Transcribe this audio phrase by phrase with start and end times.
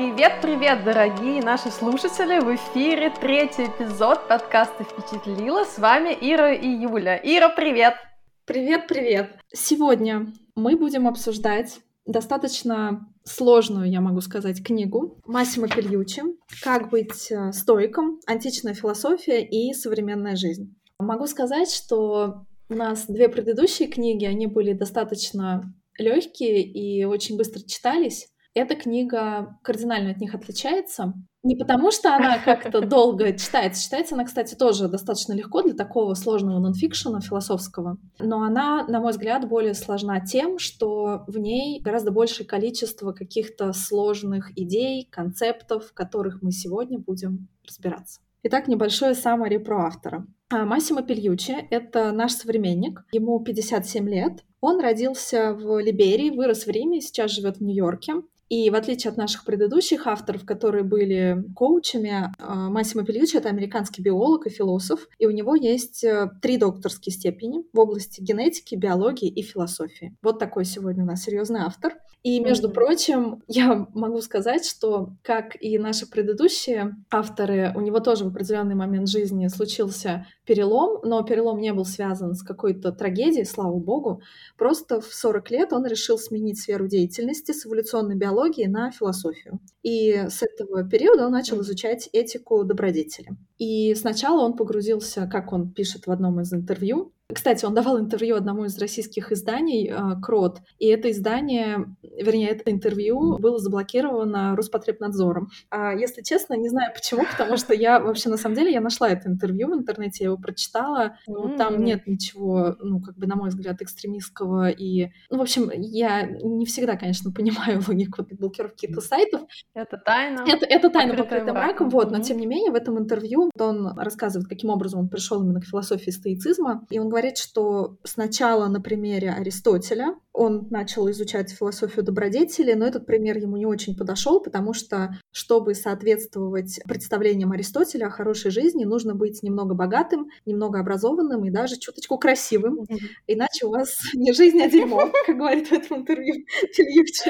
[0.00, 2.40] Привет-привет, дорогие наши слушатели!
[2.40, 5.64] В эфире третий эпизод подкаста «Впечатлила».
[5.64, 7.20] С вами Ира и Юля.
[7.22, 7.96] Ира, привет!
[8.46, 9.38] Привет-привет!
[9.52, 16.22] Сегодня мы будем обсуждать достаточно сложную, я могу сказать, книгу Массимо Пельючи
[16.62, 18.20] «Как быть э, стоиком.
[18.26, 20.74] Античная философия и современная жизнь».
[20.98, 27.60] Могу сказать, что у нас две предыдущие книги, они были достаточно легкие и очень быстро
[27.60, 28.30] читались.
[28.54, 31.14] Эта книга кардинально от них отличается.
[31.42, 33.82] Не потому, что она как-то долго читается.
[33.82, 37.96] Читается она, кстати, тоже достаточно легко для такого сложного нонфикшена философского.
[38.18, 43.72] Но она, на мой взгляд, более сложна тем, что в ней гораздо большее количество каких-то
[43.72, 48.20] сложных идей, концептов, в которых мы сегодня будем разбираться.
[48.42, 50.26] Итак, небольшое саммари про автора.
[50.48, 54.44] А, Массимо Пельючи— это наш современник, ему 57 лет.
[54.60, 58.14] Он родился в Либерии, вырос в Риме, сейчас живет в Нью-Йорке.
[58.50, 64.02] И в отличие от наших предыдущих авторов, которые были коучами, а, Массимо Пельючи— это американский
[64.02, 69.28] биолог и философ, и у него есть э, три докторские степени в области генетики, биологии
[69.28, 70.16] и философии.
[70.20, 71.94] Вот такой сегодня у нас серьезный автор.
[72.22, 72.72] И, между mm-hmm.
[72.72, 78.74] прочим, я могу сказать, что, как и наши предыдущие авторы, у него тоже в определенный
[78.74, 84.22] момент жизни случился перелом, но перелом не был связан с какой-то трагедией, слава богу.
[84.58, 89.60] Просто в 40 лет он решил сменить сферу деятельности с эволюционной биологии на философию.
[89.82, 93.30] И с этого периода он начал изучать этику добродетели.
[93.58, 98.36] И сначала он погрузился, как он пишет в одном из интервью, кстати, он давал интервью
[98.36, 101.86] одному из российских изданий, э, Крот, и это издание,
[102.22, 105.48] вернее, это интервью было заблокировано Роспотребнадзором.
[105.70, 109.08] А, если честно, не знаю почему, потому что я вообще, на самом деле, я нашла
[109.08, 113.36] это интервью в интернете, я его прочитала, ну, там нет ничего, ну, как бы, на
[113.36, 115.10] мой взгляд, экстремистского и...
[115.30, 119.42] Ну, в общем, я не всегда, конечно, понимаю логику блокировки каких-то сайтов.
[119.74, 120.44] Это тайна.
[120.46, 124.48] Это, это тайна покрытая мраком, вот, но тем не менее в этом интервью он рассказывает,
[124.48, 129.30] каким образом он пришел именно к философии стоицизма, и он говорит, что сначала на примере
[129.30, 135.10] Аристотеля он начал изучать философию добродетели, но этот пример ему не очень подошел, потому что,
[135.30, 141.76] чтобы соответствовать представлениям Аристотеля о хорошей жизни, нужно быть немного богатым, немного образованным и даже
[141.78, 142.84] чуточку красивым.
[143.28, 147.20] Иначе у вас не жизнь, а дерьмо, как говорит в этом интервью Фильевич.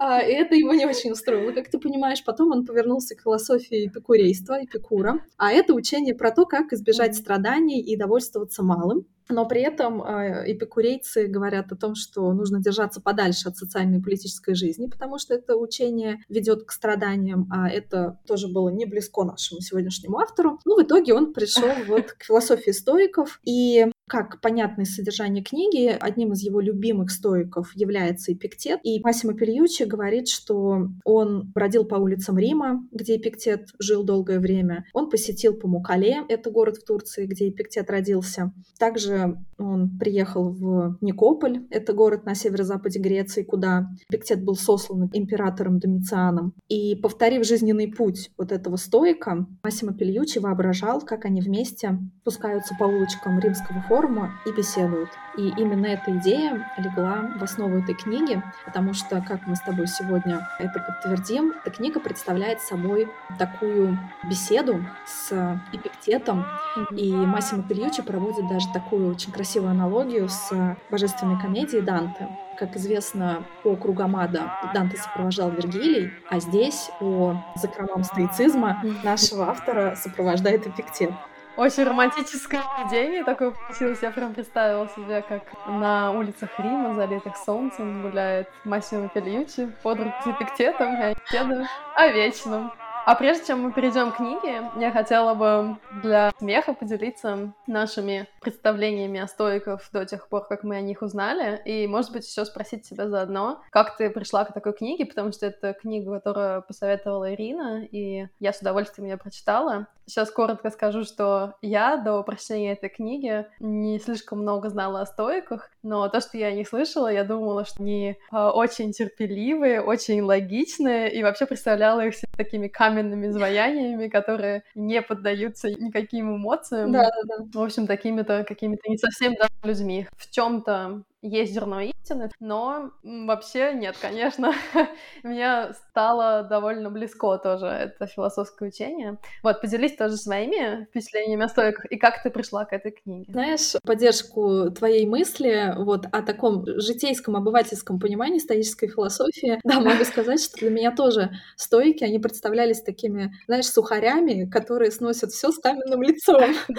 [0.00, 1.52] А, и это его не очень устроило.
[1.52, 5.20] Как ты понимаешь, потом он повернулся к философии эпикурейства, эпикура.
[5.38, 9.06] А это учение про то, как избежать страданий и довольствоваться малым.
[9.28, 14.02] Но при этом э, эпикурейцы говорят о том, что нужно держаться подальше от социальной и
[14.02, 19.24] политической жизни, потому что это учение ведет к страданиям, а это тоже было не близко
[19.24, 20.58] нашему сегодняшнему автору.
[20.64, 26.32] Ну, в итоге он пришел вот к философии стоиков, и как понятное содержание книги, одним
[26.32, 28.80] из его любимых стоиков является Эпиктет.
[28.82, 34.84] И Массимо Пельючи говорит, что он бродил по улицам Рима, где Эпиктет жил долгое время.
[34.94, 38.52] Он посетил Памукале, это город в Турции, где Эпиктет родился.
[38.78, 45.78] Также он приехал в Никополь, это город на северо-западе Греции, куда Эпиктет был сослан императором
[45.78, 46.54] Домицианом.
[46.68, 52.84] И повторив жизненный путь вот этого стоика, Массимо Пельючи воображал, как они вместе спускаются по
[52.84, 55.10] улочкам римского форума форума и беседуют.
[55.36, 59.86] И именно эта идея легла в основу этой книги, потому что, как мы с тобой
[59.88, 63.98] сегодня это подтвердим, эта книга представляет собой такую
[64.28, 66.44] беседу с эпиктетом,
[66.92, 72.28] и Массимо Пельючи проводит даже такую очень красивую аналогию с божественной комедией Данте.
[72.56, 80.66] Как известно, по Кругомада Данте сопровождал Вергилий, а здесь по закромам стоицизма нашего автора сопровождает
[80.66, 81.12] Эпиктет.
[81.58, 83.98] Очень романтическое видение такое получилось.
[84.00, 90.14] Я прям представила себе, как на улицах Рима, залитых солнцем, гуляет Массимо Пельючи под руку
[90.22, 92.72] с эпиктетом, и они беседуют о вечном.
[93.06, 99.18] А прежде чем мы перейдем к книге, я хотела бы для смеха поделиться нашими представлениями
[99.18, 102.88] о стоиков до тех пор, как мы о них узнали, и, может быть, еще спросить
[102.88, 107.82] тебя заодно, как ты пришла к такой книге, потому что это книга, которую посоветовала Ирина,
[107.82, 109.88] и я с удовольствием ее прочитала.
[110.08, 115.70] Сейчас коротко скажу, что я до прочтения этой книги не слишком много знала о стоиках,
[115.82, 121.12] но то, что я не слышала, я думала, что они а, очень терпеливые, очень логичные,
[121.12, 126.90] и вообще представляла их такими каменными изваяниями, которые не поддаются никаким эмоциям.
[126.90, 127.44] Да, да, да.
[127.52, 130.08] В общем, такими-то какими-то не совсем да, людьми.
[130.16, 134.52] В чем-то есть зерно истины, но вообще нет, конечно.
[135.22, 139.18] Мне стало довольно близко тоже это философское учение.
[139.42, 143.32] Вот, поделись тоже своими впечатлениями о стоиках, и как ты пришла к этой книге.
[143.32, 150.40] Знаешь, поддержку твоей мысли вот о таком житейском, обывательском понимании стоической философии, да, могу сказать,
[150.42, 156.02] что для меня тоже стойки, они представлялись такими, знаешь, сухарями, которые сносят все с каменным
[156.02, 156.42] лицом.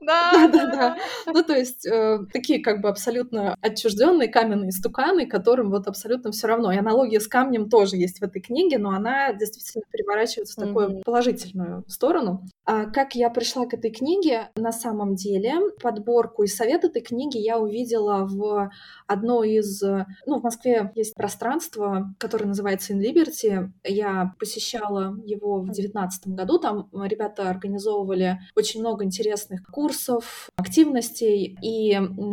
[0.00, 0.96] Да, да, да.
[1.26, 6.46] Ну, то есть э, такие как бы абсолютно отчужденные каменные стуканы, которым вот абсолютно все
[6.46, 6.72] равно.
[6.72, 11.02] И аналогия с камнем тоже есть в этой книге, но она действительно переворачивается в такую
[11.04, 12.46] положительную сторону.
[12.70, 14.50] А как я пришла к этой книге?
[14.54, 18.70] На самом деле подборку и совет этой книги я увидела в
[19.06, 19.82] одной из...
[19.82, 23.70] Ну, в Москве есть пространство, которое называется In Liberty.
[23.84, 26.58] Я посещала его в девятнадцатом году.
[26.58, 31.56] Там ребята организовывали очень много интересных курсов, активностей.
[31.62, 31.92] И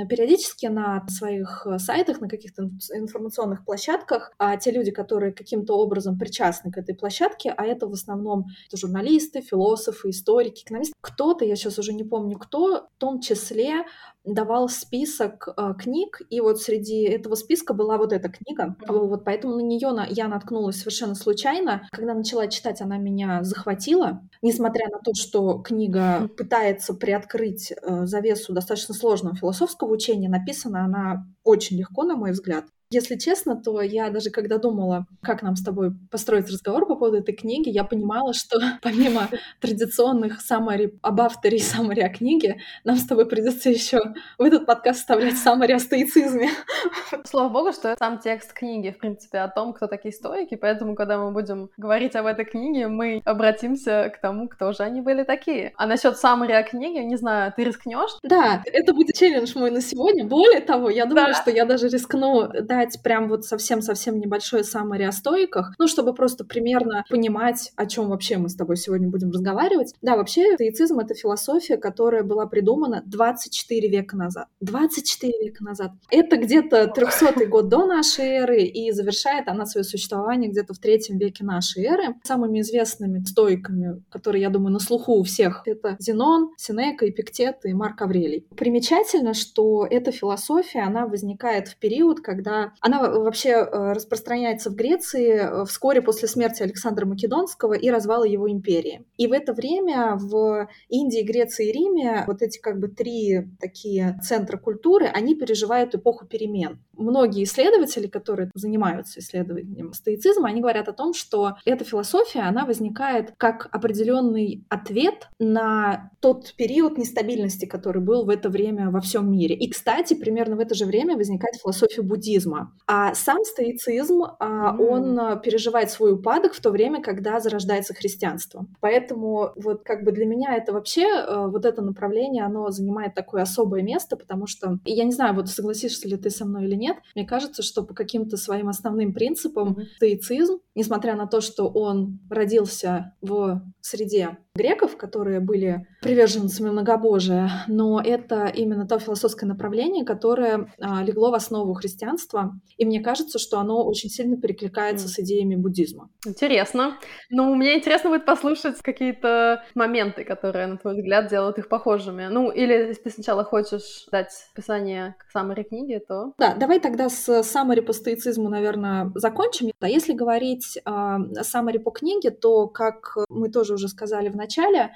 [0.10, 6.72] периодически на своих сайтах, на каких-то информационных площадках а те люди, которые каким-то образом причастны
[6.72, 10.94] к этой площадке, а это в основном журналисты, философы, историки, экономисты.
[11.02, 13.86] Кто-то, я сейчас уже не помню кто, в том числе
[14.24, 18.76] давал список э, книг, и вот среди этого списка была вот эта книга.
[18.88, 21.88] Вот поэтому на нее на, я наткнулась совершенно случайно.
[21.92, 24.22] Когда начала читать, она меня захватила.
[24.42, 31.28] Несмотря на то, что книга пытается приоткрыть э, завесу достаточно сложного философского учения, написана она
[31.44, 32.66] очень легко, на мой взгляд.
[32.92, 37.18] Если честно, то я даже когда думала, как нам с тобой построить разговор по поводу
[37.18, 39.28] этой книги, я понимала, что помимо
[39.60, 44.00] традиционных саммари об авторе и саммари о книге, нам с тобой придется еще
[44.38, 46.50] в этот подкаст вставлять саммари о стоицизме.
[47.26, 51.18] Слава богу, что сам текст книги, в принципе, о том, кто такие стоики, поэтому, когда
[51.18, 55.74] мы будем говорить об этой книге, мы обратимся к тому, кто же они были такие.
[55.78, 58.12] А насчет саммари о книге, не знаю, ты рискнешь?
[58.22, 60.24] Да, это будет челлендж мой на сегодня.
[60.24, 61.34] Более того, я думаю, да.
[61.34, 66.44] что я даже рискну дать прям вот совсем-совсем небольшое саммари о стоиках, ну, чтобы просто
[66.44, 69.94] примерно понимать, о чем вообще мы с тобой сегодня будем разговаривать.
[70.02, 74.48] Да, вообще стоицизм— это философия, которая была придумана 24 века назад.
[74.62, 75.92] 24 века назад.
[76.12, 81.18] Это где-то 300 год до нашей эры, и завершает она свое существование где-то в третьем
[81.18, 82.16] веке нашей эры.
[82.24, 87.74] Самыми известными стоиками, которые, я думаю, на слуху у всех, это Зенон, Синека, Эпиктет и
[87.74, 88.46] Марк Аврелий.
[88.58, 95.34] Примечательно, что эта философия, она возникает в период, когда она вообще э, распространяется в Греции
[95.34, 99.06] э, вскоре после смерти Александра Македонского и развала его империи.
[99.18, 104.20] И в это время в Индии, Греции и Риме вот эти как бы три такие
[104.24, 106.80] центра культуры, они переживают эпоху перемен.
[106.98, 113.34] Многие исследователи, которые занимаются исследованием стоицизма, они говорят о том, что эта философия, она возникает
[113.38, 119.56] как определенный ответ на тот период нестабильности, который был в это время во всем мире.
[119.56, 122.74] И, кстати, примерно в это же время возникает философия буддизма.
[122.88, 124.78] А сам стоицизм, mm-hmm.
[124.80, 128.66] он переживает свой упадок в то время, когда зарождается христианство.
[128.80, 133.42] Поэтому вот как бы для меня это вообще, а, вот это направление, оно занимает такое
[133.42, 136.85] особое место, потому что, я не знаю, вот согласишься ли ты со мной или нет,
[137.16, 139.86] мне кажется, что по каким-то своим основным принципам mm-hmm.
[139.96, 148.02] стоицизм, несмотря на то, что он родился в среде греков, которые были приверженцами многобожия, но
[148.02, 153.60] это именно то философское направление, которое а, легло в основу христианства, и мне кажется, что
[153.60, 155.10] оно очень сильно перекликается mm.
[155.10, 156.10] с идеями буддизма.
[156.26, 156.98] Интересно.
[157.30, 162.28] Ну, мне интересно будет послушать какие-то моменты, которые, на твой взгляд, делают их похожими.
[162.30, 166.34] Ну, или если ты сначала хочешь дать описание к саммари книги, то...
[166.38, 169.72] Да, давай тогда с саммари по стоицизму, наверное, закончим.
[169.80, 174.36] А если говорить э, о саммари по книге, то, как мы тоже уже сказали в
[174.36, 174.45] начале,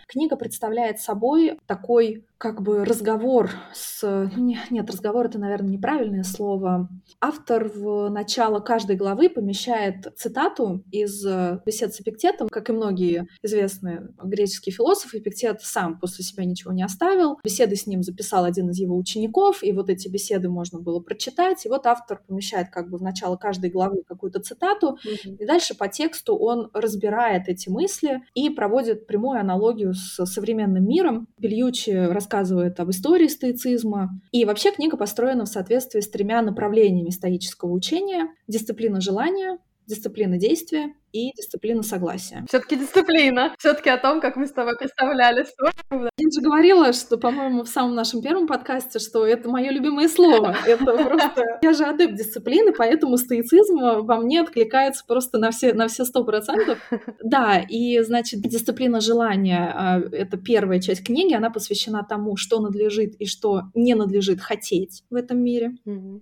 [0.07, 4.01] книга представляет собой такой как бы разговор с...
[4.01, 6.87] Ну, нет, разговор— это, наверное, неправильное слово.
[7.19, 13.27] Автор в начало каждой главы помещает цитату из э, бесед с Эпиктетом, как и многие
[13.43, 15.19] известные греческие философы.
[15.19, 17.37] Эпиктет сам после себя ничего не оставил.
[17.43, 21.65] Беседы с ним записал один из его учеников, и вот эти беседы можно было прочитать.
[21.65, 25.37] И вот автор помещает как бы в начало каждой главы какую-то цитату, mm-hmm.
[25.39, 31.27] и дальше по тексту он разбирает эти мысли и проводит прямую аналогию с современным миром.
[31.38, 34.10] Бельючи рассказывает об истории стоицизма.
[34.31, 38.27] И вообще книга построена в соответствии с тремя направлениями стоического учения.
[38.48, 42.45] Дисциплина желания, дисциплина действия и дисциплина согласия.
[42.47, 43.53] Все-таки дисциплина.
[43.57, 45.45] Все-таки о том, как мы с тобой представляли
[45.91, 50.55] Я же говорила, что, по-моему, в самом нашем первом подкасте, что это мое любимое слово.
[50.65, 51.43] Это просто...
[51.61, 56.23] Я же адепт дисциплины, поэтому стоицизм во мне откликается просто на все на все сто
[56.23, 56.79] процентов.
[57.23, 63.15] Да, и, значит, дисциплина желания а,— это первая часть книги, она посвящена тому, что надлежит
[63.15, 65.75] и что не надлежит хотеть в этом мире.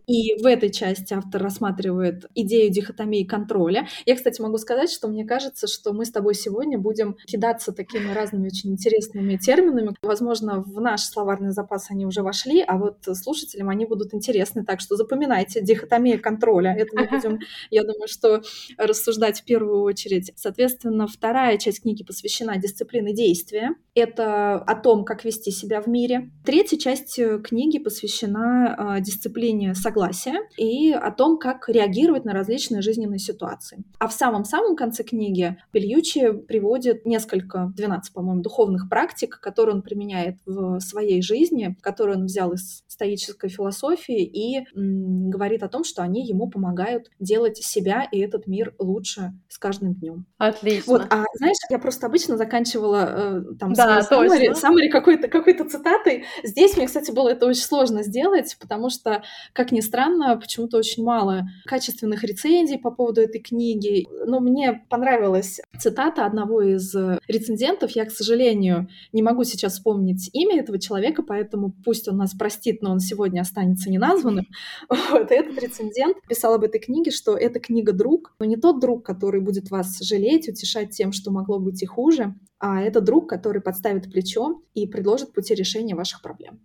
[0.07, 3.87] И в этой части автор рассматривает идею дихотомии контроля.
[4.05, 8.13] Я, кстати, могу сказать, что мне кажется, что мы с тобой сегодня будем кидаться такими
[8.13, 9.95] разными очень интересными терминами.
[10.01, 14.63] Возможно, в наш словарный запас они уже вошли, а вот слушателям они будут интересны.
[14.63, 16.75] Так что запоминайте дихотомия контроля.
[16.77, 17.39] Это мы будем,
[17.71, 18.41] я думаю, что
[18.77, 20.31] рассуждать в первую очередь.
[20.35, 23.71] Соответственно, вторая часть книги посвящена дисциплине действия.
[23.95, 26.29] Это о том, как вести себя в мире.
[26.45, 33.19] Третья часть книги посвящена э, дисциплине согласия и о том, как реагировать на различные жизненные
[33.19, 33.83] ситуации.
[33.99, 40.37] А в самом-самом конце книги Пельючи приводит несколько, 12, по-моему, духовных практик, которые он применяет
[40.45, 46.01] в своей жизни, которые он взял из стоической философии и м, говорит о том, что
[46.01, 50.25] они ему помогают делать себя и этот мир лучше с каждым днем.
[50.37, 50.93] Отлично.
[50.93, 56.25] Вот, а знаешь, я просто обычно заканчивала э, там да, summary, summary какой-то какой цитатой.
[56.43, 61.03] Здесь мне, кстати, было это очень сложно сделать, потому что, как ни странно, почему-то очень
[61.03, 64.07] мало качественных рецензий по поводу этой книги.
[64.25, 64.56] Но мне
[64.89, 66.93] понравилась цитата одного из
[67.27, 67.91] рецензентов.
[67.91, 72.81] Я, к сожалению, не могу сейчас вспомнить имя этого человека, поэтому пусть он нас простит,
[72.81, 74.47] но он сегодня останется неназванным.
[75.09, 79.05] Вот, этот рецензент писал об этой книге, что эта книга друг, но не тот друг,
[79.05, 83.61] который будет вас жалеть, утешать тем, что могло быть и хуже, а это друг, который
[83.61, 86.59] подставит плечо и предложит пути решения ваших проблем.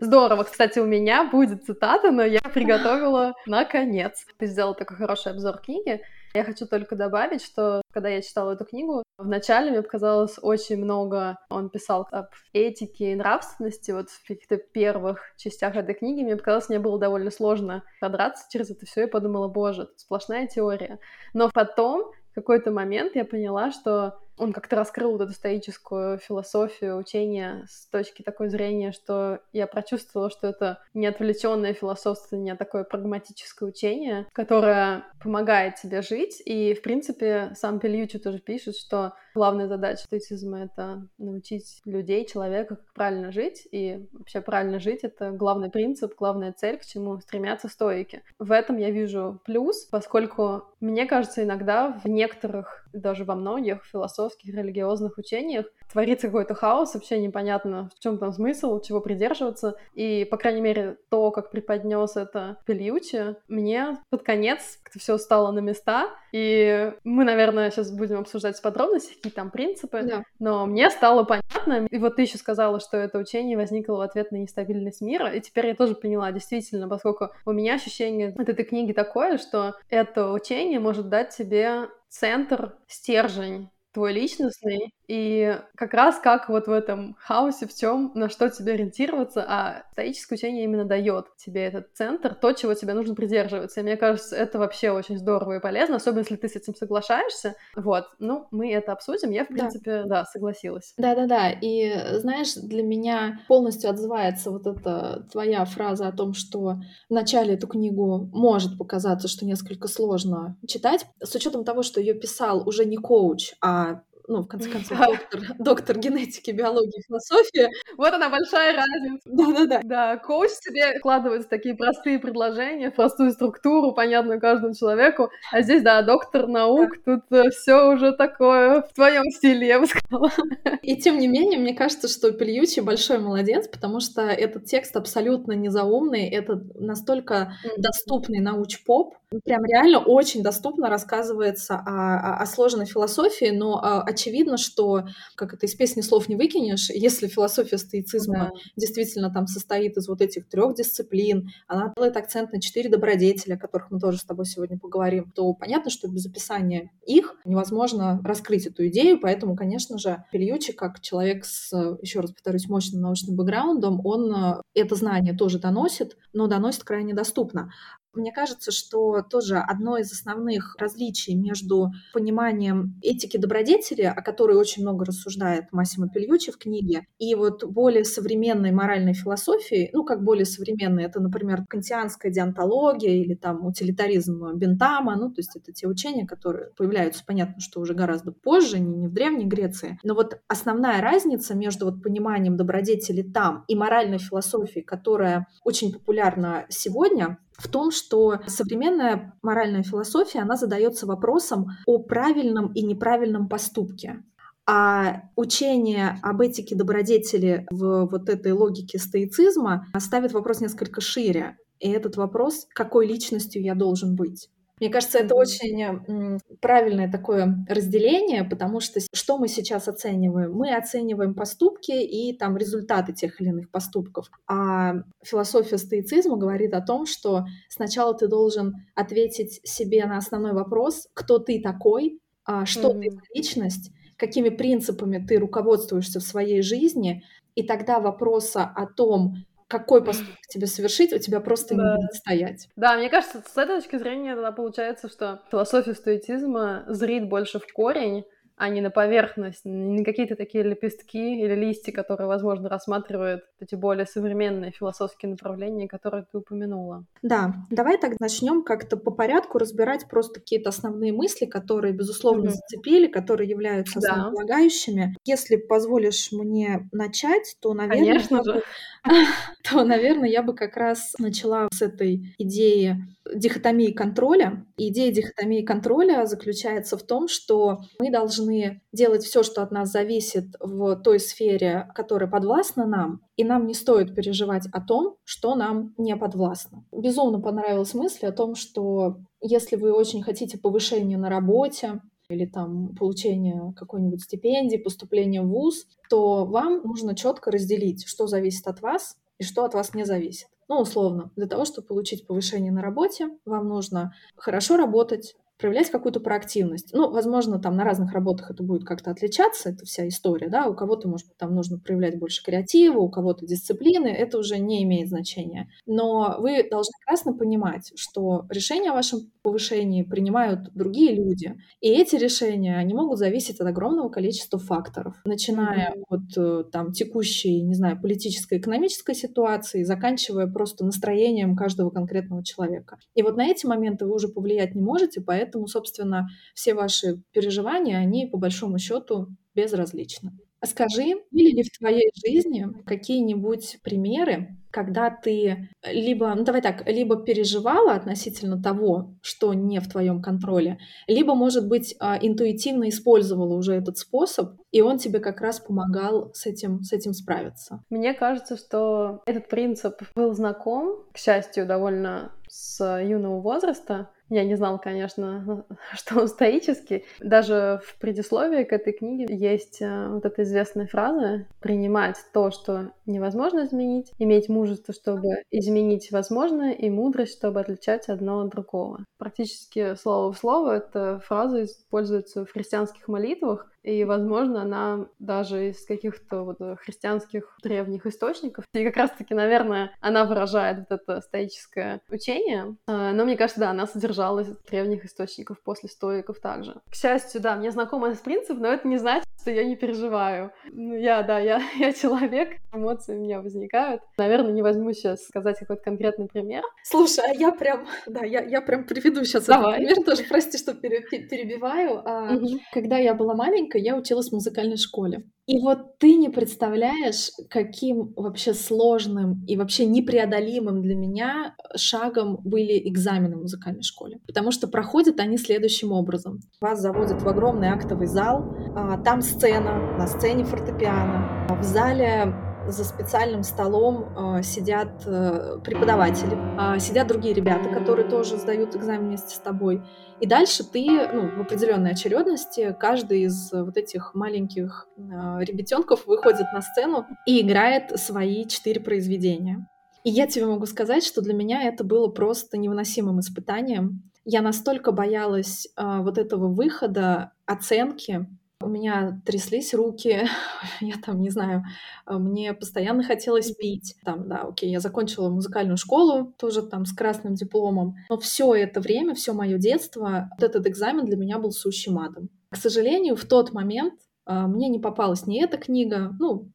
[0.00, 0.44] Здорово.
[0.44, 4.24] Кстати, у меня будет цитата, но я приготовила наконец.
[4.38, 6.00] Ты сделал такой хороший обзор книги.
[6.34, 11.38] Я хочу только добавить, что когда я читала эту книгу, вначале мне показалось очень много,
[11.50, 16.70] он писал об этике и нравственности, вот в каких-то первых частях этой книги, мне показалось,
[16.70, 20.98] мне было довольно сложно продраться через это все, и подумала, боже, сплошная теория.
[21.34, 26.96] Но потом, в какой-то момент я поняла, что он как-то раскрыл вот эту стоическую философию
[26.96, 32.84] учения с точки такой зрения, что я прочувствовала, что это не отвлеченное философствование, а такое
[32.84, 36.42] прагматическое учение, которое помогает тебе жить.
[36.44, 42.76] И, в принципе, сам Пельючи тоже пишет, что главная задача стоицизма— это научить людей, человека,
[42.76, 43.66] как правильно жить.
[43.70, 48.22] И вообще правильно жить— это главный принцип, главная цель, к чему стремятся стоики.
[48.38, 54.54] В этом я вижу плюс, поскольку, мне кажется, иногда в некоторых, даже во многих философских
[54.54, 59.76] религиозных учениях творится какой-то хаос, вообще непонятно, в чем там смысл, чего придерживаться.
[59.94, 65.52] И, по крайней мере, то, как преподнес это Пельючи, мне под конец как-то все стало
[65.52, 66.08] на места.
[66.32, 70.02] И мы, наверное, сейчас будем обсуждать в подробностях, какие там принципы.
[70.02, 70.24] Да.
[70.38, 71.86] Но мне стало понятно.
[71.90, 75.28] И вот ты еще сказала, что это учение возникло в ответ на нестабильность мира.
[75.28, 79.74] И теперь я тоже поняла, действительно, поскольку у меня ощущение от этой книги такое, что
[79.90, 86.72] это учение может дать тебе центр, стержень твой личностный, и как раз как вот в
[86.72, 91.88] этом хаосе, в чем, на что тебе ориентироваться, а стоическое учение именно дает тебе этот
[91.94, 93.80] центр, то, чего тебе нужно придерживаться.
[93.80, 97.54] И мне кажется, это вообще очень здорово и полезно, особенно если ты с этим соглашаешься.
[97.76, 99.30] Вот, ну, мы это обсудим.
[99.30, 100.94] Я, в принципе, да, да согласилась.
[100.96, 106.76] Да-да-да, и знаешь, для меня полностью отзывается вот эта твоя фраза о том, что
[107.08, 112.14] в начале эту книгу может показаться, что несколько сложно читать, с учетом того, что ее
[112.14, 117.68] писал уже не коуч, а ну, в конце концов, доктор, доктор генетики, биологии, философии.
[117.96, 119.22] Вот она большая разница.
[119.24, 119.80] Да-да-да.
[119.82, 125.30] Да, коуч себе вкладывает такие простые предложения, простую структуру, понятную каждому человеку.
[125.50, 127.16] А здесь, да, доктор наук, да.
[127.16, 130.30] тут э, все уже такое в твоем стиле, я бы сказала.
[130.82, 135.52] И тем не менее, мне кажется, что Пельючи большой молодец, потому что этот текст абсолютно
[135.52, 137.74] незаумный, это настолько mm-hmm.
[137.78, 144.56] доступный науч-поп, прям реально очень доступно рассказывается о, о, о сложной философии, но а, очевидно,
[144.56, 148.50] что, как это из песни слов не выкинешь, если философия стоицизма да.
[148.76, 153.58] действительно там состоит из вот этих трех дисциплин, она делает акцент на четыре добродетеля, о
[153.58, 158.66] которых мы тоже с тобой сегодня поговорим, то понятно, что без описания их невозможно раскрыть
[158.66, 164.04] эту идею, поэтому, конечно же, Пельючи, как человек с, еще раз повторюсь, мощным научным бэкграундом,
[164.04, 167.72] он э, это знание тоже доносит, но доносит крайне доступно.
[168.14, 174.82] Мне кажется, что тоже одно из основных различий между пониманием этики добродетели, о которой очень
[174.82, 180.44] много рассуждает Массимо Пельючи в книге, и вот более современной моральной философии, ну, как более
[180.44, 186.26] современной, это, например, кантианская диантология или там утилитаризм Бентама, ну, то есть это те учения,
[186.26, 189.98] которые появляются, понятно, что уже гораздо позже, не, не в Древней Греции.
[190.02, 196.66] Но вот основная разница между вот пониманием добродетели там и моральной философией, которая очень популярна
[196.68, 204.22] сегодня, в том, что современная моральная философия, она задается вопросом о правильном и неправильном поступке.
[204.66, 211.56] А учение об этике добродетели в вот этой логике стоицизма ставит вопрос несколько шире.
[211.78, 214.48] И этот вопрос, какой личностью я должен быть.
[214.82, 220.52] Мне кажется, это очень правильное такое разделение, потому что что мы сейчас оцениваем?
[220.54, 224.28] Мы оцениваем поступки и там результаты тех или иных поступков.
[224.48, 231.06] А философия стоицизма говорит о том, что сначала ты должен ответить себе на основной вопрос,
[231.14, 233.02] кто ты такой, а что mm-hmm.
[233.02, 237.22] ты за личность, какими принципами ты руководствуешься в своей жизни,
[237.54, 239.36] и тогда вопроса о том,
[239.72, 241.82] какой поступок тебе совершить, у тебя просто да.
[241.82, 242.68] не будет стоять.
[242.76, 247.72] Да, мне кажется, с этой точки зрения тогда получается, что философия стоицизма зрит больше в
[247.72, 248.24] корень,
[248.56, 254.06] а не на поверхность, не какие-то такие лепестки или листья, которые, возможно, рассматривают эти более
[254.06, 257.04] современные философские направления, которые ты упомянула.
[257.22, 262.52] Да, давай тогда начнем как-то по порядку разбирать просто какие-то основные мысли, которые, безусловно, mm-hmm.
[262.52, 265.06] зацепили, которые являются основополагающими.
[265.06, 265.20] Да.
[265.24, 268.62] Если позволишь мне начать, то, наверное, Конечно же.
[269.68, 272.96] то, наверное, я бы как раз начала с этой идеи
[273.34, 274.66] дихотомии контроля.
[274.76, 280.44] Идея дихотомии контроля заключается в том, что мы должны делать все, что от нас зависит
[280.60, 285.94] в той сфере, которая подвластна нам, и нам не стоит переживать о том, что нам
[285.96, 286.84] не подвластно.
[286.92, 292.00] Безумно понравилась мысль о том, что если вы очень хотите повышения на работе,
[292.32, 298.66] или там получение какой-нибудь стипендии, поступление в ВУЗ, то вам нужно четко разделить, что зависит
[298.66, 300.48] от вас и что от вас не зависит.
[300.68, 306.18] Ну, условно, для того, чтобы получить повышение на работе, вам нужно хорошо работать, проявлять какую-то
[306.18, 306.92] проактивность.
[306.92, 310.74] Ну, возможно, там на разных работах это будет как-то отличаться, это вся история, да, у
[310.74, 315.08] кого-то, может быть, там нужно проявлять больше креатива, у кого-то дисциплины, это уже не имеет
[315.08, 315.70] значения.
[315.86, 322.16] Но вы должны прекрасно понимать, что решение о вашем повышении принимают другие люди, и эти
[322.16, 326.02] решения, они могут зависеть от огромного количества факторов, начиная mm-hmm.
[326.08, 332.98] от э, там текущей, не знаю, политической, экономической ситуации, заканчивая просто настроением каждого конкретного человека.
[333.14, 337.22] И вот на эти моменты вы уже повлиять не можете, поэтому Поэтому, собственно, все ваши
[337.32, 340.32] переживания, они по большому счету безразличны.
[340.60, 346.88] А скажи, были ли в твоей жизни какие-нибудь примеры, когда ты либо, ну давай так,
[346.88, 353.54] либо переживала относительно того, что не в твоем контроле, либо, может быть, а, интуитивно использовала
[353.54, 357.82] уже этот способ, и он тебе как раз помогал с этим, с этим справиться.
[357.90, 364.56] Мне кажется, что этот принцип был знаком, к счастью, довольно с юного возраста, я не
[364.56, 367.04] знала, конечно, что он стоический.
[367.20, 372.92] Даже в предисловии к этой книге есть э, вот эта известная фраза «принимать то, что
[373.06, 379.04] невозможно изменить, иметь мужество, чтобы изменить возможное, и мудрость, чтобы отличать одно от другого».
[379.18, 385.84] Практически слово в слово эта фраза используется в христианских молитвах, и, возможно, она даже из
[385.84, 388.64] каких-то вот христианских древних источников.
[388.72, 392.76] И как раз-таки, наверное, она выражает вот это стоическое учение.
[392.86, 396.80] А, но мне кажется, да, она содержалась в древних источников после стоиков также.
[396.90, 400.52] К счастью, да, мне знаком этот принцип, но это не значит, что я не переживаю.
[400.70, 404.02] Ну, я, да, я, я человек, эмоции у меня возникают.
[404.16, 406.62] Наверное, не возьму сейчас сказать какой-то конкретный пример.
[406.84, 409.82] Слушай, а я прям, да, я, я прям приведу сейчас Давай.
[409.82, 412.02] этот пример тоже, прости, что перебиваю.
[412.04, 412.60] А, угу.
[412.72, 415.24] Когда я была маленькая, маленькая я училась в музыкальной школе.
[415.46, 422.88] И вот ты не представляешь, каким вообще сложным и вообще непреодолимым для меня шагом были
[422.88, 424.18] экзамены в музыкальной школе.
[424.26, 426.38] Потому что проходят они следующим образом.
[426.60, 432.84] Вас заводят в огромный актовый зал, а, там сцена, на сцене фортепиано, в зале за
[432.84, 436.36] специальным столом э, сидят э, преподаватели,
[436.76, 439.82] э, сидят другие ребята, которые тоже сдают экзамен вместе с тобой.
[440.20, 445.00] И дальше ты, ну, в определенной очередности, каждый из вот этих маленьких э,
[445.40, 449.66] ребятенков выходит на сцену и играет свои четыре произведения.
[450.04, 454.02] И я тебе могу сказать, что для меня это было просто невыносимым испытанием.
[454.24, 458.26] Я настолько боялась э, вот этого выхода, оценки,
[458.64, 460.26] у меня тряслись руки,
[460.80, 461.64] я там, не знаю,
[462.04, 463.96] а, мне постоянно хотелось пить.
[464.04, 467.96] Там, да, окей, я закончила музыкальную школу, тоже там с красным дипломом.
[468.08, 472.28] Но все это время, все мое детство, вот этот экзамен для меня был сущим адом.
[472.50, 473.94] К сожалению, в тот момент
[474.24, 476.48] а, мне не попалась ни эта книга, ну,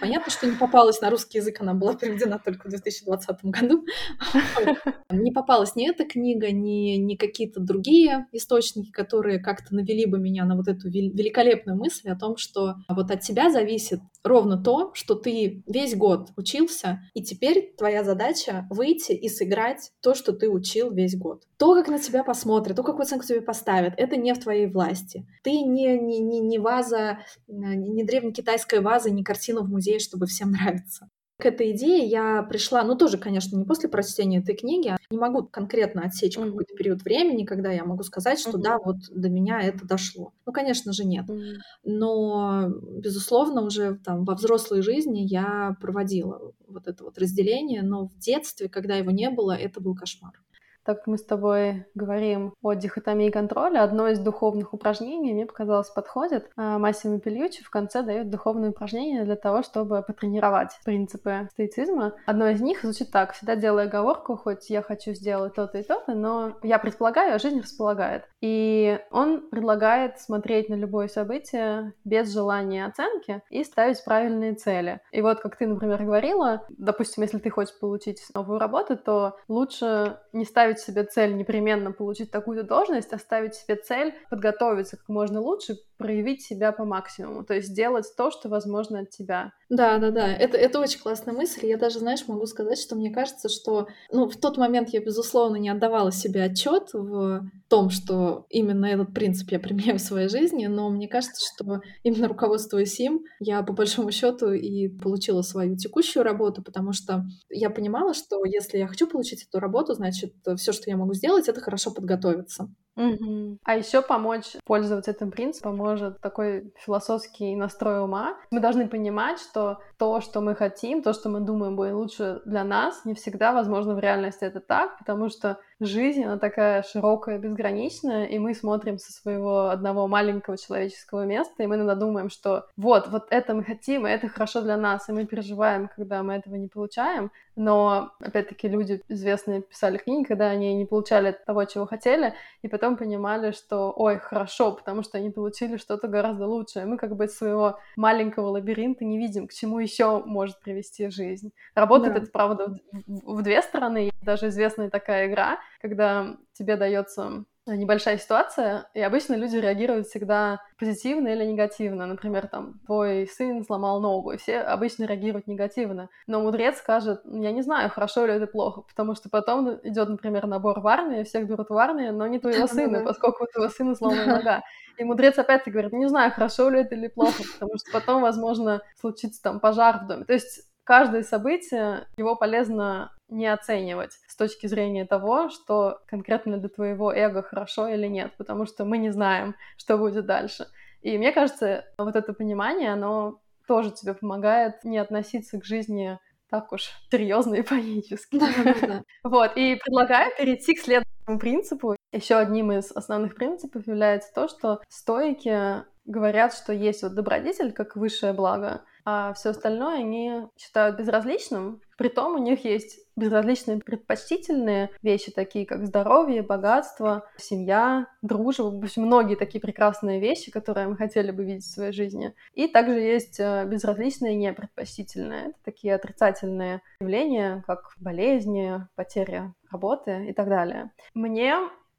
[0.00, 3.84] Понятно, что не попалась на русский язык, она была переведена только в 2020 году.
[5.10, 10.44] Не попалась ни эта книга, ни, ни какие-то другие источники, которые как-то навели бы меня
[10.44, 15.16] на вот эту великолепную мысль о том, что вот от тебя зависит ровно то, что
[15.16, 20.92] ты весь год учился, и теперь твоя задача выйти и сыграть то, что ты учил
[20.92, 21.42] весь год.
[21.56, 25.26] То, как на тебя посмотрят, то, какую оценку тебе поставят, это не в твоей власти.
[25.42, 30.50] Ты не, не, не, не ваза, не древнекитайская ваза, не картина в музее, чтобы всем
[30.52, 31.08] нравиться.
[31.36, 35.18] К этой идее я пришла, ну тоже, конечно, не после прочтения этой книги, а не
[35.18, 36.46] могу конкретно отсечь mm-hmm.
[36.46, 38.62] какой-то период времени, когда я могу сказать, что mm-hmm.
[38.62, 40.32] да, вот до меня это дошло.
[40.46, 41.28] Ну, конечно же, нет.
[41.28, 41.54] Mm-hmm.
[41.86, 48.16] Но, безусловно, уже там во взрослой жизни я проводила вот это вот разделение, но в
[48.16, 50.43] детстве, когда его не было, это был кошмар
[50.84, 55.90] так как мы с тобой говорим о дихотомии контроля, одно из духовных упражнений мне показалось
[55.90, 56.50] подходит.
[56.56, 62.14] А, Массимо Пельючи в конце дает духовные упражнения для того, чтобы потренировать принципы стоицизма.
[62.26, 63.32] Одно из них звучит так.
[63.32, 67.60] Всегда делая оговорку, хоть я хочу сделать то-то и то-то, но я предполагаю, а жизнь
[67.60, 68.24] располагает.
[68.40, 75.00] И он предлагает смотреть на любое событие без желания оценки и ставить правильные цели.
[75.12, 80.18] И вот, как ты, например, говорила, допустим, если ты хочешь получить новую работу, то лучше
[80.32, 85.08] не ставить ставить себе цель непременно получить такую-то должность, а ставить себе цель подготовиться как
[85.08, 89.52] можно лучше, проявить себя по максимуму, то есть сделать то, что возможно от тебя.
[89.70, 91.66] Да, да, да, это, это очень классная мысль.
[91.66, 95.56] Я даже, знаешь, могу сказать, что мне кажется, что ну, в тот момент я, безусловно,
[95.56, 100.66] не отдавала себе отчет в том, что именно этот принцип я применяю в своей жизни,
[100.66, 106.24] но мне кажется, что именно руководствуясь им, я по большому счету и получила свою текущую
[106.24, 110.90] работу, потому что я понимала, что если я хочу получить эту работу, значит, все, что
[110.90, 112.68] я могу сделать, это хорошо подготовиться.
[112.96, 113.58] Угу.
[113.64, 118.36] А еще помочь пользоваться этим принципом может такой философский настрой ума.
[118.50, 122.62] Мы должны понимать, что то, что мы хотим, то, что мы думаем будет лучше для
[122.62, 128.26] нас, не всегда возможно в реальности это так, потому что жизнь, она такая широкая, безграничная,
[128.26, 133.08] и мы смотрим со своего одного маленького человеческого места, и мы иногда думаем, что вот,
[133.08, 136.54] вот это мы хотим, и это хорошо для нас, и мы переживаем, когда мы этого
[136.54, 142.34] не получаем, но, опять-таки, люди известные писали книги, когда они не получали того, чего хотели,
[142.62, 146.84] и потом понимали, что, ой, хорошо, потому что они получили что-то гораздо лучшее.
[146.84, 151.52] Мы как бы из своего маленького лабиринта не видим, к чему еще может привести жизнь.
[151.74, 152.20] Работает да.
[152.20, 154.10] это, правда, в, в две стороны.
[154.22, 161.28] Даже известная такая игра, когда тебе дается небольшая ситуация, и обычно люди реагируют всегда позитивно
[161.28, 162.06] или негативно.
[162.06, 166.10] Например, там, твой сын сломал ногу, и все обычно реагируют негативно.
[166.26, 170.46] Но мудрец скажет, я не знаю, хорошо ли это плохо, потому что потом идет, например,
[170.46, 173.94] набор в армию, всех берут в армию, но не твоего сына, поскольку у твоего сына
[173.94, 174.62] сломана нога.
[174.98, 178.82] И мудрец опять-таки говорит, не знаю, хорошо ли это или плохо, потому что потом, возможно,
[179.00, 180.24] случится там пожар в доме.
[180.24, 186.68] То есть каждое событие, его полезно не оценивать с точки зрения того, что конкретно для
[186.68, 190.66] твоего эго хорошо или нет, потому что мы не знаем, что будет дальше.
[191.02, 196.18] И мне кажется, вот это понимание, оно тоже тебе помогает не относиться к жизни
[196.50, 198.40] так уж серьезно и панически.
[199.24, 201.96] Вот, и предлагаю перейти к следующему принципу.
[202.12, 207.96] Еще одним из основных принципов является то, что стойки говорят, что есть вот добродетель как
[207.96, 211.80] высшее благо, а все остальное они считают безразличным.
[211.96, 219.02] Притом у них есть безразличные предпочтительные вещи, такие как здоровье, богатство, семья, дружба, в общем,
[219.02, 222.34] многие такие прекрасные вещи, которые мы хотели бы видеть в своей жизни.
[222.54, 225.50] И также есть э, безразличные непредпочтительные.
[225.50, 230.90] Это такие отрицательные явления, как болезни, потеря работы и так далее.
[231.14, 231.56] Мне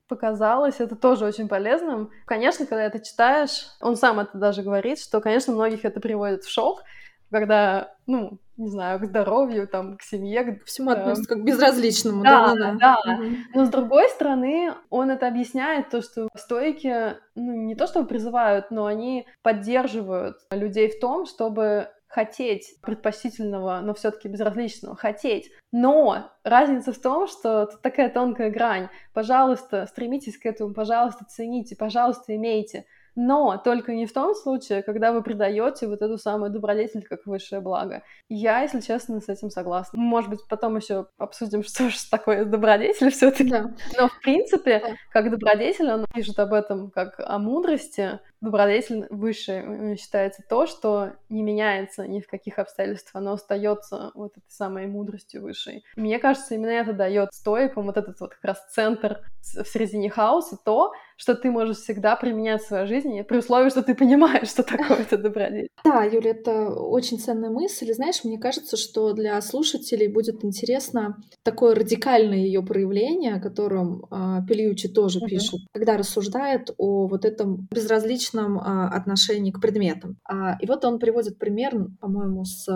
[0.08, 2.12] показалось это тоже очень полезным.
[2.26, 6.52] Конечно, когда это читаешь, он сам это даже говорит, что, конечно, многих это приводит в
[6.52, 6.84] шок,
[7.32, 10.44] когда, ну, не знаю, к здоровью, там, к семье.
[10.44, 12.24] К всему э, относится как к безразличному.
[12.24, 12.98] Да, да, да.
[13.06, 13.13] да.
[13.13, 13.26] Угу.
[13.54, 18.72] Но с другой стороны, он это объясняет, то, что стойки, ну, не то, что призывают,
[18.72, 25.52] но они поддерживают людей в том, чтобы хотеть предпочтительного, но все-таки безразличного, хотеть.
[25.74, 28.88] Но разница в том, что тут такая тонкая грань.
[29.13, 35.12] Пожалуйста, стремитесь к этому, пожалуйста, цените, пожалуйста, имейте но только не в том случае, когда
[35.12, 38.04] вы предаете вот эту самую добродетель как высшее благо.
[38.30, 39.99] Я, если честно, с этим согласна.
[39.99, 43.49] Может быть, потом еще обсудим, что же такое добродетель все-таки.
[43.49, 43.73] Да.
[43.97, 44.95] Но в принципе, да.
[45.12, 51.41] как добродетель, он пишет об этом как о мудрости, добродетель выше считается то, что не
[51.41, 55.84] меняется ни в каких обстоятельствах, оно остается вот этой самой мудростью высшей.
[55.95, 60.58] Мне кажется, именно это дает стоикам вот этот вот как раз центр в середине хаоса,
[60.63, 64.63] то, что ты можешь всегда применять в своей жизни, при условии, что ты понимаешь, что
[64.63, 65.69] такое это добродетель.
[65.86, 67.93] Да, Юля, это очень ценная мысль.
[67.93, 74.39] Знаешь, мне кажется, что для слушателей будет интересно такое радикальное ее проявление, о котором э,
[74.47, 75.30] Пельючи тоже uh-huh.
[75.30, 80.17] пишет, когда рассуждает о вот этом безразличном э, отношении к предметам.
[80.28, 82.67] А, и вот он приводит пример, по-моему, с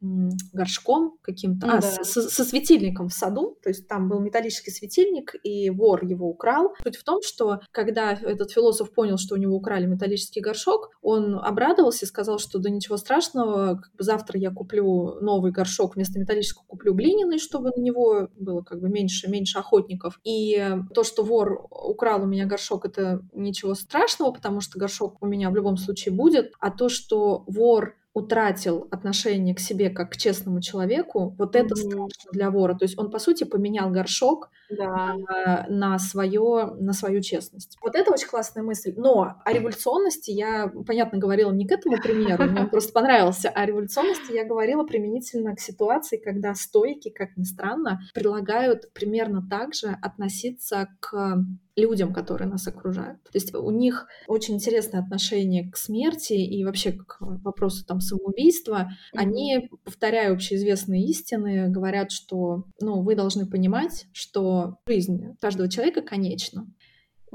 [0.00, 2.04] горшком каким-то, ну, а, да.
[2.04, 6.74] со, со светильником в саду, то есть там был металлический светильник, и вор его украл.
[6.82, 11.36] Суть в том, что когда этот философ понял, что у него украли металлический горшок, он
[11.36, 16.18] обрадовался и сказал, что да ничего страшного, как бы завтра я куплю новый горшок, вместо
[16.18, 20.20] металлического куплю глиняный, чтобы на него было как бы меньше, меньше охотников.
[20.24, 25.26] И то, что вор украл у меня горшок, это ничего страшного, потому что горшок у
[25.26, 30.16] меня в любом случае будет, а то, что вор утратил отношение к себе как к
[30.16, 31.90] честному человеку, вот это mm-hmm.
[31.90, 32.74] страшно для вора.
[32.74, 35.14] То есть он, по сути, поменял горшок да.
[35.14, 37.78] на, на, свое, на свою честность.
[37.82, 38.92] Вот это очень классная мысль.
[38.96, 43.48] Но о революционности я, понятно, говорила не к этому примеру, мне он просто понравился.
[43.48, 49.74] О революционности я говорила применительно к ситуации, когда стойки, как ни странно, предлагают примерно так
[49.74, 51.44] же относиться к
[51.78, 53.22] людям, которые нас окружают.
[53.24, 58.90] То есть у них очень интересное отношение к смерти и вообще к вопросу там самоубийства.
[59.14, 66.66] Они, повторяя общеизвестные истины, говорят, что ну, вы должны понимать, что жизнь каждого человека конечна.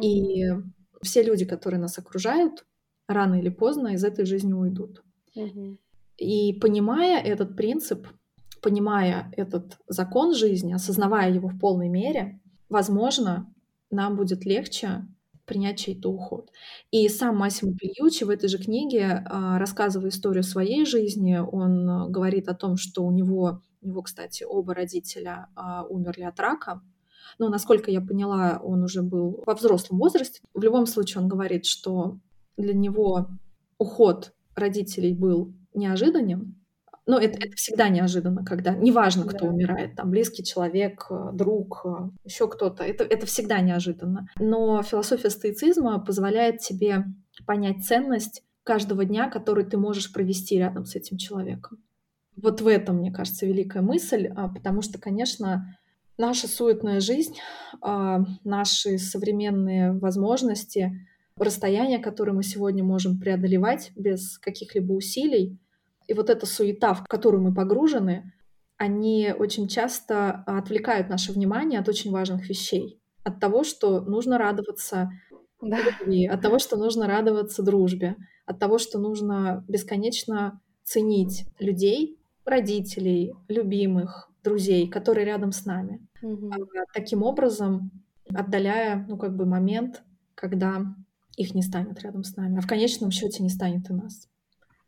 [0.02, 0.50] И
[1.02, 2.66] все люди, которые нас окружают,
[3.08, 5.04] рано или поздно из этой жизни уйдут.
[6.18, 8.08] И понимая этот принцип,
[8.62, 13.53] понимая этот закон жизни, осознавая его в полной мере, возможно,
[13.94, 15.06] нам будет легче
[15.46, 16.52] принять чей-то уход.
[16.92, 22.08] И сам Массимо Пильючи в этой же книге, а, рассказывая историю своей жизни, он а,
[22.08, 26.82] говорит о том, что у него, у него, кстати, оба родителя а, умерли от рака,
[27.40, 30.42] но, насколько я поняла, он уже был во взрослом возрасте.
[30.54, 32.20] В любом случае, он говорит, что
[32.58, 33.28] для него
[33.78, 36.63] уход родителей был неожиданным,
[37.06, 39.52] ну, это, это всегда неожиданно, когда неважно, кто да.
[39.52, 44.30] умирает, там близкий человек, э, друг, э, еще кто-то, это, это всегда неожиданно.
[44.40, 47.06] Но философия стоицизма позволяет тебе
[47.46, 51.84] понять ценность каждого дня, который ты можешь провести рядом с этим человеком.
[52.36, 55.78] Вот в этом, мне кажется, великая мысль, а, потому что, конечно,
[56.18, 57.36] наша суетная жизнь,
[57.82, 65.60] а, наши современные возможности, расстояние, которое мы сегодня можем преодолевать без каких-либо усилий,
[66.14, 68.32] и вот эта суета, в которую мы погружены,
[68.78, 73.02] они очень часто отвлекают наше внимание от очень важных вещей.
[73.24, 75.10] От того, что нужно радоваться
[75.60, 75.80] да.
[75.80, 83.34] любви, от того, что нужно радоваться дружбе, от того, что нужно бесконечно ценить людей, родителей,
[83.48, 86.06] любимых, друзей, которые рядом с нами.
[86.22, 86.52] Угу.
[86.94, 87.90] Таким образом,
[88.32, 90.04] отдаляя, ну, как бы момент,
[90.36, 90.94] когда
[91.38, 94.28] их не станет рядом с нами, а в конечном счете не станет и нас.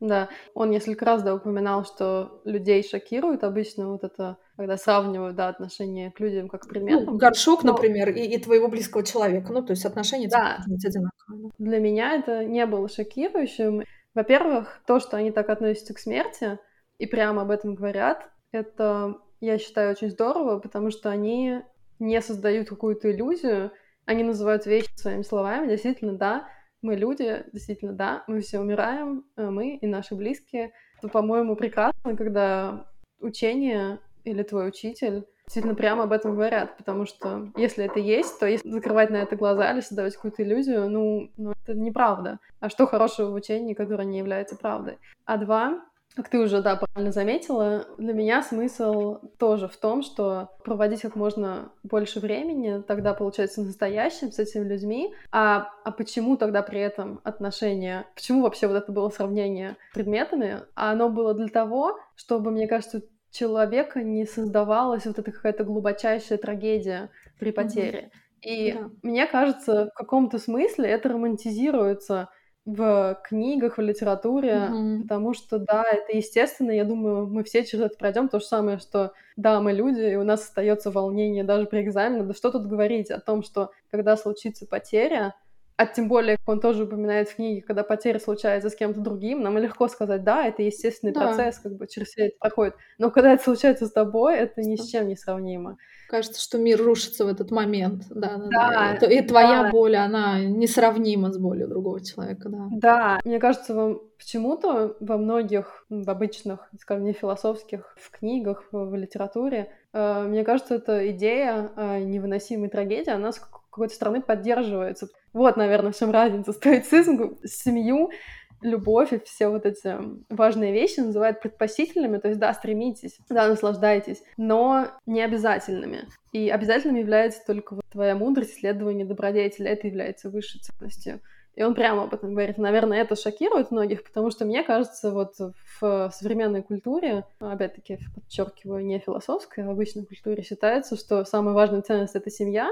[0.07, 5.49] Да, он несколько раз, да, упоминал, что людей шокирует обычно вот это, когда сравнивают, да,
[5.49, 7.05] отношение к людям как предметам.
[7.05, 7.71] Ну, горшок, Но...
[7.73, 10.59] например, и, и твоего близкого человека, ну, то есть отношения да.
[10.67, 11.51] одинаковые.
[11.57, 13.83] Для меня это не было шокирующим.
[14.13, 16.59] Во-первых, то, что они так относятся к смерти
[16.97, 21.61] и прямо об этом говорят, это, я считаю, очень здорово, потому что они
[21.99, 23.71] не создают какую-то иллюзию,
[24.05, 26.47] они называют вещи своими словами, действительно, да,
[26.85, 30.71] мы люди, действительно, да, мы все умираем, э, мы и наши близкие.
[30.99, 32.87] Это, по-моему, прекрасно, когда
[33.19, 38.47] учение или твой учитель действительно прямо об этом говорят, потому что если это есть, то
[38.47, 42.39] если закрывать на это глаза или создавать какую-то иллюзию, ну, ну это неправда.
[42.59, 44.97] А что хорошего в учении, которое не является правдой?
[45.25, 50.49] А два, как ты уже, да, правильно заметила, для меня смысл тоже в том, что
[50.63, 55.13] проводить как можно больше времени, тогда получается настоящим с этими людьми.
[55.31, 60.61] А, а почему тогда при этом отношения, почему вообще вот это было сравнение с предметами?
[60.75, 63.01] А оно было для того, чтобы, мне кажется,
[63.31, 68.09] человека не создавалась вот эта какая-то глубочайшая трагедия при потере.
[68.13, 68.25] Mm-hmm.
[68.45, 68.89] И да.
[69.01, 72.29] мне кажется, в каком-то смысле это романтизируется
[72.65, 75.01] в книгах, в литературе, mm-hmm.
[75.03, 78.79] потому что, да, это естественно, я думаю, мы все через это пройдем, то же самое,
[78.79, 82.65] что, да, мы люди, и у нас остается волнение даже при экзамене, да что тут
[82.65, 85.35] говорить о том, что когда случится потеря,
[85.77, 89.57] а тем более он тоже упоминает в книге, когда потеря случается с кем-то другим, нам
[89.57, 91.21] легко сказать, да, это естественный да.
[91.21, 92.75] процесс, как бы через все это проходит.
[92.97, 95.77] Но когда это случается с тобой, это ни с чем не сравнимо.
[96.07, 98.97] Кажется, что мир рушится в этот момент, да, да, да.
[99.01, 99.07] да.
[99.07, 99.71] И, твоя да.
[99.71, 102.67] боль, она несравнима с болью другого человека, да.
[102.71, 108.95] Да, мне кажется, вам почему-то во многих, в обычных, скажем, не философских, в книгах, в
[108.95, 115.09] литературе, э, мне кажется, эта идея невыносимой трагедии, она с какой-то стороны поддерживается.
[115.35, 116.53] Вот, наверное, в чем разница.
[116.53, 118.09] Стоицизм, семью
[118.61, 119.95] любовь и все вот эти
[120.29, 126.07] важные вещи называют предпочтительными, то есть, да, стремитесь, да, наслаждайтесь, но не обязательными.
[126.31, 131.19] И обязательным является только вот твоя мудрость, исследование добродетели, это является высшей ценностью.
[131.55, 132.57] И он прямо об этом говорит.
[132.57, 135.35] Наверное, это шокирует многих, потому что мне кажется, вот
[135.79, 141.81] в современной культуре, опять-таки, подчеркиваю, не философской, а в обычной культуре считается, что самая важная
[141.81, 142.69] ценность— это семья,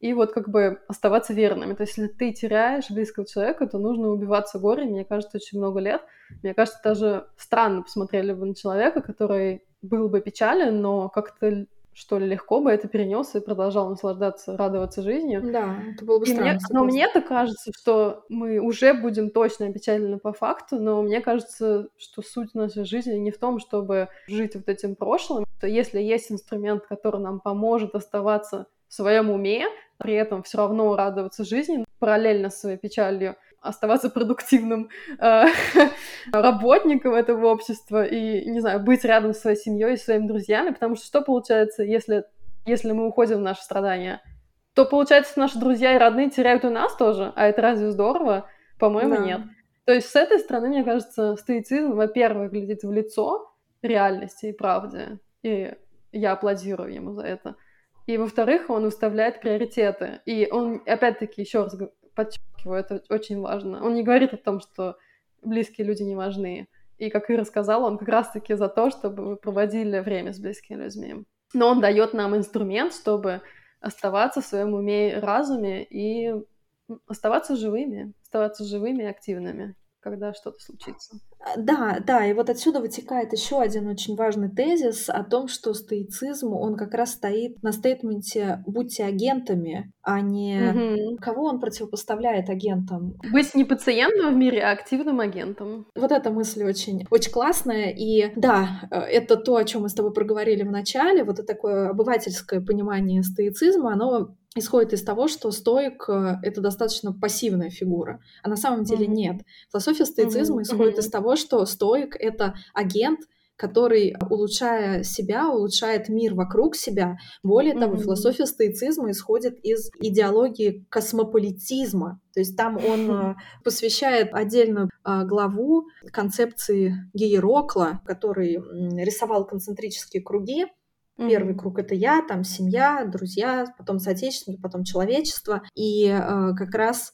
[0.00, 1.74] и вот как бы оставаться верными.
[1.74, 4.84] То есть, если ты теряешь близкого человека, то нужно убиваться горе.
[4.84, 6.02] Мне кажется, очень много лет.
[6.42, 12.18] Мне кажется, даже странно посмотрели бы на человека, который был бы печален, но как-то что
[12.18, 15.40] ли, легко бы это перенес и продолжал наслаждаться, радоваться жизнью.
[15.50, 16.52] Да, это было бы и странно.
[16.52, 21.88] Мне, но мне-то кажется, что мы уже будем точно опечалены по факту, но мне кажется,
[21.96, 26.30] что суть нашей жизни не в том, чтобы жить вот этим прошлым, что если есть
[26.30, 29.66] инструмент, который нам поможет оставаться в своем уме,
[29.98, 35.44] при этом все равно радоваться жизни, параллельно с своей печалью оставаться продуктивным э,
[36.32, 40.96] работником этого общества и, не знаю, быть рядом с своей семьей и своими друзьями, потому
[40.96, 42.24] что что получается, если,
[42.64, 44.22] если мы уходим в наши страдания?
[44.74, 48.48] То, получается, наши друзья и родные теряют и нас тоже, а это разве здорово?
[48.78, 49.24] По-моему, да.
[49.24, 49.40] нет.
[49.86, 55.18] То есть с этой стороны, мне кажется, стоицизм, во-первых, глядит в лицо реальности и правде,
[55.42, 55.72] и
[56.12, 57.56] я аплодирую ему за это.
[58.06, 60.20] И, во-вторых, он выставляет приоритеты.
[60.26, 61.76] И он, опять-таки, еще раз
[62.14, 63.84] подчеркиваю, это очень важно.
[63.84, 64.96] Он не говорит о том, что
[65.42, 66.68] близкие люди не важны.
[66.98, 70.84] И, как Ира сказала, он как раз-таки за то, чтобы вы проводили время с близкими
[70.84, 71.24] людьми.
[71.52, 73.42] Но он дает нам инструмент, чтобы
[73.80, 76.32] оставаться в своем уме и разуме и
[77.06, 79.74] оставаться живыми, оставаться живыми и активными
[80.06, 81.16] когда что-то случится.
[81.40, 85.74] А, да, да, и вот отсюда вытекает еще один очень важный тезис о том, что
[85.74, 91.16] стоицизм, он как раз стоит на стейтменте «будьте агентами», а не угу.
[91.20, 93.14] кого он противопоставляет агентам.
[93.32, 95.88] Быть не пациентом в мире, а активным агентом.
[95.96, 99.94] Вот эта мысль очень, очень классная, и да, э, это то, о чем мы с
[99.94, 105.50] тобой проговорили в начале, вот это такое обывательское понимание стоицизма, оно исходит из того, что
[105.50, 109.10] стоик э,— это достаточно пассивная фигура, а на самом деле mm-hmm.
[109.10, 109.42] нет.
[109.70, 110.64] Философия стоицизма mm-hmm.
[110.64, 111.00] исходит mm-hmm.
[111.00, 113.20] из того, что стоик— это агент,
[113.56, 117.16] который, улучшая себя, улучшает мир вокруг себя.
[117.42, 117.80] Более mm-hmm.
[117.80, 122.20] того, философия стоицизма исходит из идеологии космополитизма.
[122.34, 123.34] То есть там он mm-hmm.
[123.64, 128.56] посвящает отдельную главу концепции Гейрокла, который
[129.02, 130.66] рисовал концентрические круги.
[131.16, 135.62] Первый круг это я, там семья, друзья, потом соотечественники, потом человечество.
[135.74, 136.18] И э,
[136.54, 137.12] как раз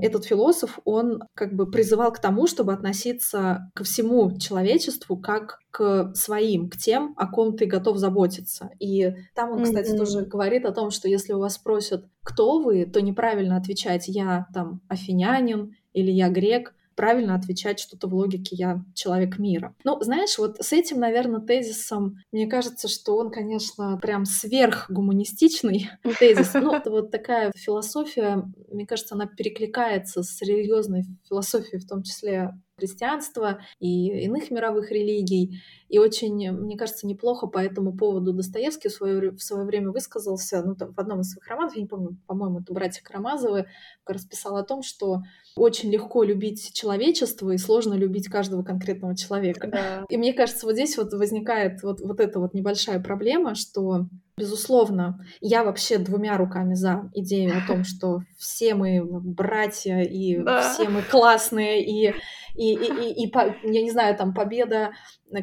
[0.00, 6.12] этот философ, он как бы призывал к тому, чтобы относиться ко всему человечеству как к
[6.14, 8.70] своим, к тем, о ком ты готов заботиться.
[8.80, 9.98] И там он, кстати, mm-hmm.
[9.98, 14.46] тоже говорит о том, что если у вас спросят, кто вы, то неправильно отвечать «я
[14.52, 19.74] там афинянин» или «я грек», правильно отвечать что-то в логике «я человек мира».
[19.84, 26.52] Ну, знаешь, вот с этим, наверное, тезисом, мне кажется, что он, конечно, прям сверхгуманистичный тезис.
[26.52, 32.50] Ну, это вот такая философия, мне кажется, она перекликается с религиозной философией, в том числе
[32.80, 35.62] христианства и иных мировых религий.
[35.88, 40.62] И очень, мне кажется, неплохо по этому поводу Достоевский в свое, в свое время высказался
[40.64, 43.66] ну, там, в одном из своих романов, я не помню, по-моему, это «Братья Карамазовы»,
[44.06, 45.22] расписал о том, что
[45.56, 49.68] очень легко любить человечество и сложно любить каждого конкретного человека.
[49.68, 50.04] Да.
[50.08, 54.06] И мне кажется, вот здесь вот возникает вот, вот эта вот небольшая проблема, что
[54.40, 60.62] Безусловно, я вообще двумя руками за идею о том, что все мы братья и да.
[60.62, 62.14] все мы классные и
[62.54, 63.32] и, и, и, и
[63.72, 64.92] я не знаю, там победа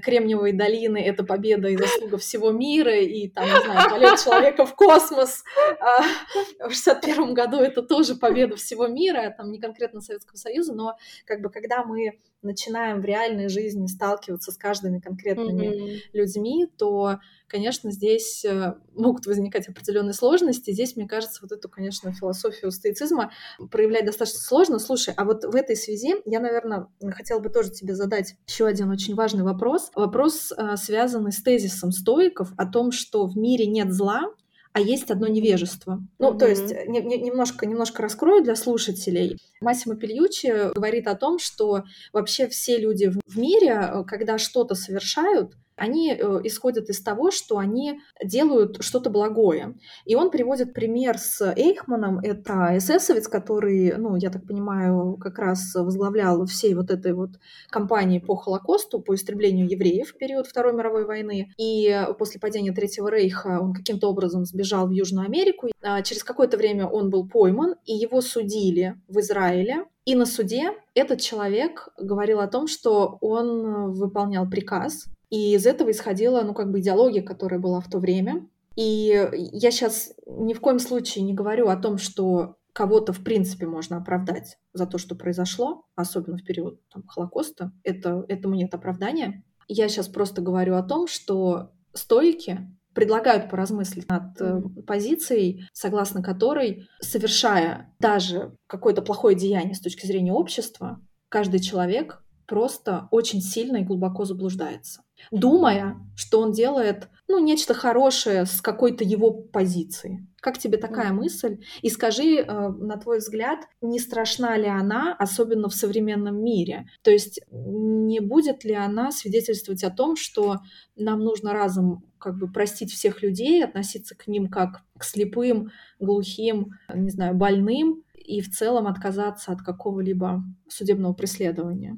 [0.04, 4.76] Кремниевой долины— это победа и заслуга всего мира, и там, не знаю, полет человека в
[4.76, 5.44] космос
[5.80, 10.98] а, в 61 году— это тоже победа всего мира, там не конкретно Советского Союза, но
[11.26, 16.00] как бы когда мы начинаем в реальной жизни сталкиваться с каждыми конкретными mm-hmm.
[16.14, 20.72] людьми, то, конечно, здесь э, могут возникать определенные сложности.
[20.72, 23.32] Здесь, мне кажется, вот эту, конечно, философию стоицизма
[23.72, 24.80] проявлять достаточно сложно.
[24.80, 28.90] Слушай, а вот в этой связи я, наверное, хотела бы тоже тебе задать еще один
[28.90, 29.92] очень важный вопрос.
[29.96, 34.24] Вопрос, э, связанный с тезисом стоиков о том, что в мире нет зла,
[34.78, 36.04] а есть одно невежество.
[36.20, 36.38] Ну, mm-hmm.
[36.38, 39.40] то есть не, не, немножко, немножко раскрою для слушателей.
[39.60, 41.84] Массимо Пельючи говорит о том, что
[42.14, 47.60] вообще все люди в мире, э, когда что-то совершают, они э, исходят из того, что
[47.60, 49.76] они делают что-то благое.
[50.06, 52.20] И он приводит пример с Эйхманом.
[52.20, 57.30] Это эсэсовец, который, ну, я так понимаю, как раз возглавлял всей вот этой вот
[57.70, 61.54] кампании по Холокосту, по истреблению евреев в период Второй мировой войны.
[61.58, 65.68] И после падения Третьего Рейха он каким-то образом сбежал в Южную Америку.
[65.84, 69.86] А через какое-то время он был пойман, и его судили в Израиле.
[70.06, 75.92] И на суде этот человек говорил о том, что он выполнял приказ и из этого
[75.92, 78.48] исходила, ну, как бы идеология, которая была в то время.
[78.76, 83.66] И я сейчас ни в коем случае не говорю о том, что кого-то в принципе
[83.66, 87.72] можно оправдать за то, что произошло, особенно в период там, Холокоста.
[87.84, 89.44] Это, этому нет оправдания.
[89.68, 92.60] Я сейчас просто говорю о том, что стойки
[92.94, 100.32] предлагают поразмыслить над э, позицией, согласно которой, совершая даже какое-то плохое деяние с точки зрения
[100.32, 107.74] общества, каждый человек просто очень сильно и глубоко заблуждается думая, что он делает, ну, нечто
[107.74, 110.26] хорошее с какой-то его позиции.
[110.40, 111.60] Как тебе такая мысль?
[111.82, 116.88] И скажи, э, на твой взгляд, не страшна ли она, особенно в современном мире?
[117.02, 120.58] То есть не будет ли она свидетельствовать о том, что
[120.96, 126.72] нам нужно разом как бы простить всех людей, относиться к ним как к слепым, глухим,
[126.94, 131.98] не знаю, больным, и в целом отказаться от какого-либо судебного преследования?